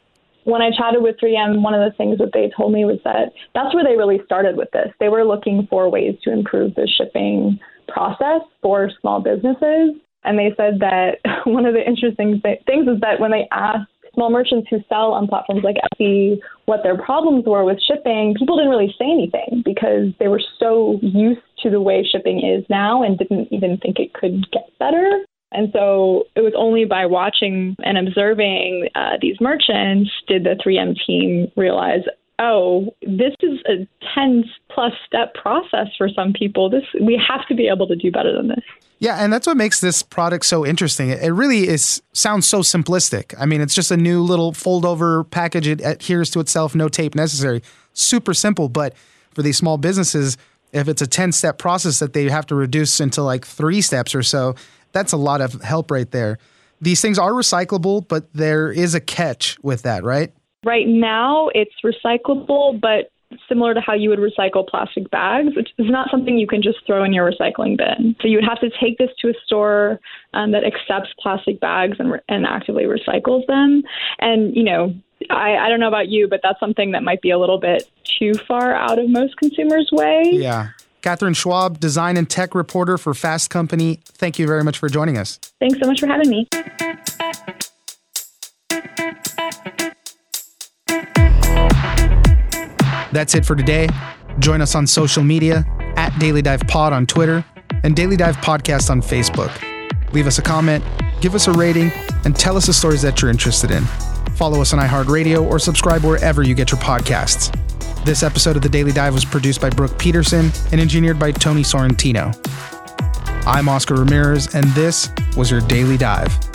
When 0.48 0.62
I 0.62 0.70
chatted 0.70 1.02
with 1.02 1.16
3M, 1.22 1.60
one 1.60 1.74
of 1.74 1.84
the 1.84 1.94
things 1.96 2.16
that 2.18 2.32
they 2.32 2.50
told 2.56 2.72
me 2.72 2.86
was 2.86 2.98
that 3.04 3.32
that's 3.54 3.74
where 3.74 3.84
they 3.84 3.96
really 3.96 4.18
started 4.24 4.56
with 4.56 4.70
this. 4.72 4.88
They 4.98 5.10
were 5.10 5.24
looking 5.24 5.66
for 5.68 5.90
ways 5.90 6.16
to 6.24 6.32
improve 6.32 6.74
the 6.74 6.88
shipping 6.88 7.60
process 7.86 8.40
for 8.62 8.90
small 9.02 9.20
businesses. 9.20 10.00
And 10.24 10.38
they 10.38 10.54
said 10.56 10.80
that 10.80 11.20
one 11.44 11.66
of 11.66 11.74
the 11.74 11.86
interesting 11.86 12.40
th- 12.42 12.64
things 12.64 12.88
is 12.88 12.98
that 13.00 13.20
when 13.20 13.30
they 13.30 13.46
asked 13.52 13.92
small 14.14 14.30
merchants 14.30 14.68
who 14.70 14.78
sell 14.88 15.12
on 15.12 15.28
platforms 15.28 15.62
like 15.62 15.76
Etsy 15.84 16.38
what 16.64 16.80
their 16.82 16.96
problems 16.96 17.44
were 17.44 17.64
with 17.64 17.78
shipping, 17.86 18.34
people 18.38 18.56
didn't 18.56 18.70
really 18.70 18.94
say 18.98 19.04
anything 19.04 19.62
because 19.62 20.16
they 20.18 20.28
were 20.28 20.42
so 20.58 20.98
used 21.02 21.44
to 21.62 21.68
the 21.68 21.80
way 21.80 22.02
shipping 22.10 22.40
is 22.40 22.64
now 22.70 23.02
and 23.02 23.18
didn't 23.18 23.48
even 23.52 23.76
think 23.76 23.98
it 23.98 24.14
could 24.14 24.50
get 24.50 24.64
better. 24.78 25.24
And 25.52 25.70
so 25.72 26.24
it 26.36 26.40
was 26.40 26.52
only 26.56 26.84
by 26.84 27.06
watching 27.06 27.76
and 27.82 27.96
observing 27.96 28.88
uh, 28.94 29.16
these 29.20 29.36
merchants 29.40 30.10
did 30.26 30.44
the 30.44 30.56
3M 30.64 30.94
team 31.06 31.50
realize, 31.56 32.02
oh, 32.38 32.94
this 33.02 33.34
is 33.40 33.58
a 33.66 33.88
10 34.14 34.44
plus 34.70 34.92
step 35.06 35.34
process 35.34 35.88
for 35.96 36.08
some 36.08 36.32
people. 36.32 36.68
This 36.68 36.84
we 37.00 37.20
have 37.28 37.46
to 37.48 37.54
be 37.54 37.68
able 37.68 37.86
to 37.88 37.96
do 37.96 38.10
better 38.10 38.32
than 38.32 38.48
this. 38.48 38.64
Yeah, 39.00 39.22
and 39.22 39.32
that's 39.32 39.46
what 39.46 39.56
makes 39.56 39.80
this 39.80 40.02
product 40.02 40.44
so 40.44 40.66
interesting. 40.66 41.10
It 41.10 41.28
really 41.28 41.68
is 41.68 42.02
sounds 42.12 42.46
so 42.46 42.60
simplistic. 42.60 43.34
I 43.38 43.46
mean, 43.46 43.60
it's 43.60 43.74
just 43.74 43.90
a 43.90 43.96
new 43.96 44.22
little 44.22 44.52
fold 44.52 44.84
over 44.84 45.24
package. 45.24 45.68
It 45.68 45.80
adheres 45.80 46.30
to 46.30 46.40
itself, 46.40 46.74
no 46.74 46.88
tape 46.88 47.14
necessary. 47.14 47.62
Super 47.92 48.34
simple, 48.34 48.68
but 48.68 48.94
for 49.30 49.42
these 49.42 49.56
small 49.56 49.78
businesses, 49.78 50.36
if 50.72 50.88
it's 50.88 51.00
a 51.00 51.06
10 51.06 51.32
step 51.32 51.58
process 51.58 52.00
that 52.00 52.12
they 52.12 52.28
have 52.28 52.46
to 52.46 52.54
reduce 52.54 53.00
into 53.00 53.22
like 53.22 53.46
three 53.46 53.80
steps 53.80 54.14
or 54.14 54.22
so, 54.22 54.54
that's 54.92 55.12
a 55.12 55.16
lot 55.16 55.40
of 55.40 55.60
help 55.62 55.90
right 55.90 56.10
there. 56.10 56.38
These 56.80 57.00
things 57.00 57.18
are 57.18 57.32
recyclable, 57.32 58.06
but 58.06 58.32
there 58.32 58.70
is 58.70 58.94
a 58.94 59.00
catch 59.00 59.58
with 59.62 59.82
that, 59.82 60.04
right? 60.04 60.32
Right 60.64 60.86
now, 60.86 61.48
it's 61.54 61.74
recyclable, 61.84 62.80
but 62.80 63.10
similar 63.48 63.74
to 63.74 63.80
how 63.80 63.94
you 63.94 64.08
would 64.08 64.18
recycle 64.18 64.66
plastic 64.66 65.10
bags, 65.10 65.54
which 65.54 65.70
is 65.78 65.90
not 65.90 66.10
something 66.10 66.38
you 66.38 66.46
can 66.46 66.62
just 66.62 66.78
throw 66.86 67.04
in 67.04 67.12
your 67.12 67.30
recycling 67.30 67.76
bin. 67.76 68.16
So 68.20 68.28
you 68.28 68.38
would 68.38 68.48
have 68.48 68.60
to 68.60 68.70
take 68.80 68.98
this 68.98 69.10
to 69.20 69.28
a 69.28 69.34
store 69.44 70.00
um, 70.32 70.52
that 70.52 70.64
accepts 70.64 71.12
plastic 71.20 71.60
bags 71.60 71.96
and, 71.98 72.12
re- 72.12 72.20
and 72.28 72.46
actively 72.46 72.84
recycles 72.84 73.46
them. 73.46 73.82
And, 74.18 74.56
you 74.56 74.64
know, 74.64 74.94
I, 75.30 75.56
I 75.56 75.68
don't 75.68 75.80
know 75.80 75.88
about 75.88 76.08
you, 76.08 76.28
but 76.28 76.40
that's 76.42 76.58
something 76.60 76.92
that 76.92 77.02
might 77.02 77.20
be 77.20 77.30
a 77.30 77.38
little 77.38 77.58
bit 77.58 77.90
too 78.04 78.34
far 78.46 78.74
out 78.74 78.98
of 78.98 79.10
most 79.10 79.36
consumers' 79.36 79.90
way. 79.92 80.22
Yeah. 80.32 80.68
Katharine 81.02 81.34
Schwab, 81.34 81.80
design 81.80 82.16
and 82.16 82.28
tech 82.28 82.54
reporter 82.54 82.98
for 82.98 83.14
Fast 83.14 83.50
Company. 83.50 84.00
Thank 84.04 84.38
you 84.38 84.46
very 84.46 84.64
much 84.64 84.78
for 84.78 84.88
joining 84.88 85.16
us. 85.16 85.38
Thanks 85.60 85.78
so 85.80 85.86
much 85.86 86.00
for 86.00 86.06
having 86.06 86.28
me. 86.28 86.48
That's 93.12 93.34
it 93.34 93.44
for 93.44 93.56
today. 93.56 93.88
Join 94.38 94.60
us 94.60 94.74
on 94.74 94.86
social 94.86 95.22
media 95.24 95.64
at 95.96 96.16
Daily 96.18 96.42
Dive 96.42 96.60
Pod 96.68 96.92
on 96.92 97.06
Twitter 97.06 97.44
and 97.82 97.96
Daily 97.96 98.16
Dive 98.16 98.36
Podcast 98.36 98.90
on 98.90 99.00
Facebook. 99.00 99.52
Leave 100.12 100.26
us 100.26 100.38
a 100.38 100.42
comment, 100.42 100.84
give 101.20 101.34
us 101.34 101.48
a 101.48 101.52
rating, 101.52 101.90
and 102.24 102.36
tell 102.36 102.56
us 102.56 102.66
the 102.66 102.72
stories 102.72 103.02
that 103.02 103.20
you're 103.20 103.30
interested 103.30 103.70
in. 103.70 103.84
Follow 104.36 104.60
us 104.60 104.72
on 104.72 104.78
iHeartRadio 104.78 105.42
or 105.42 105.58
subscribe 105.58 106.04
wherever 106.04 106.42
you 106.42 106.54
get 106.54 106.70
your 106.70 106.80
podcasts. 106.80 107.52
This 108.08 108.22
episode 108.22 108.56
of 108.56 108.62
The 108.62 108.70
Daily 108.70 108.90
Dive 108.90 109.12
was 109.12 109.26
produced 109.26 109.60
by 109.60 109.68
Brooke 109.68 109.98
Peterson 109.98 110.50
and 110.72 110.80
engineered 110.80 111.18
by 111.18 111.30
Tony 111.30 111.60
Sorrentino. 111.60 112.34
I'm 113.46 113.68
Oscar 113.68 113.96
Ramirez, 113.96 114.54
and 114.54 114.64
this 114.68 115.10
was 115.36 115.50
your 115.50 115.60
Daily 115.60 115.98
Dive. 115.98 116.47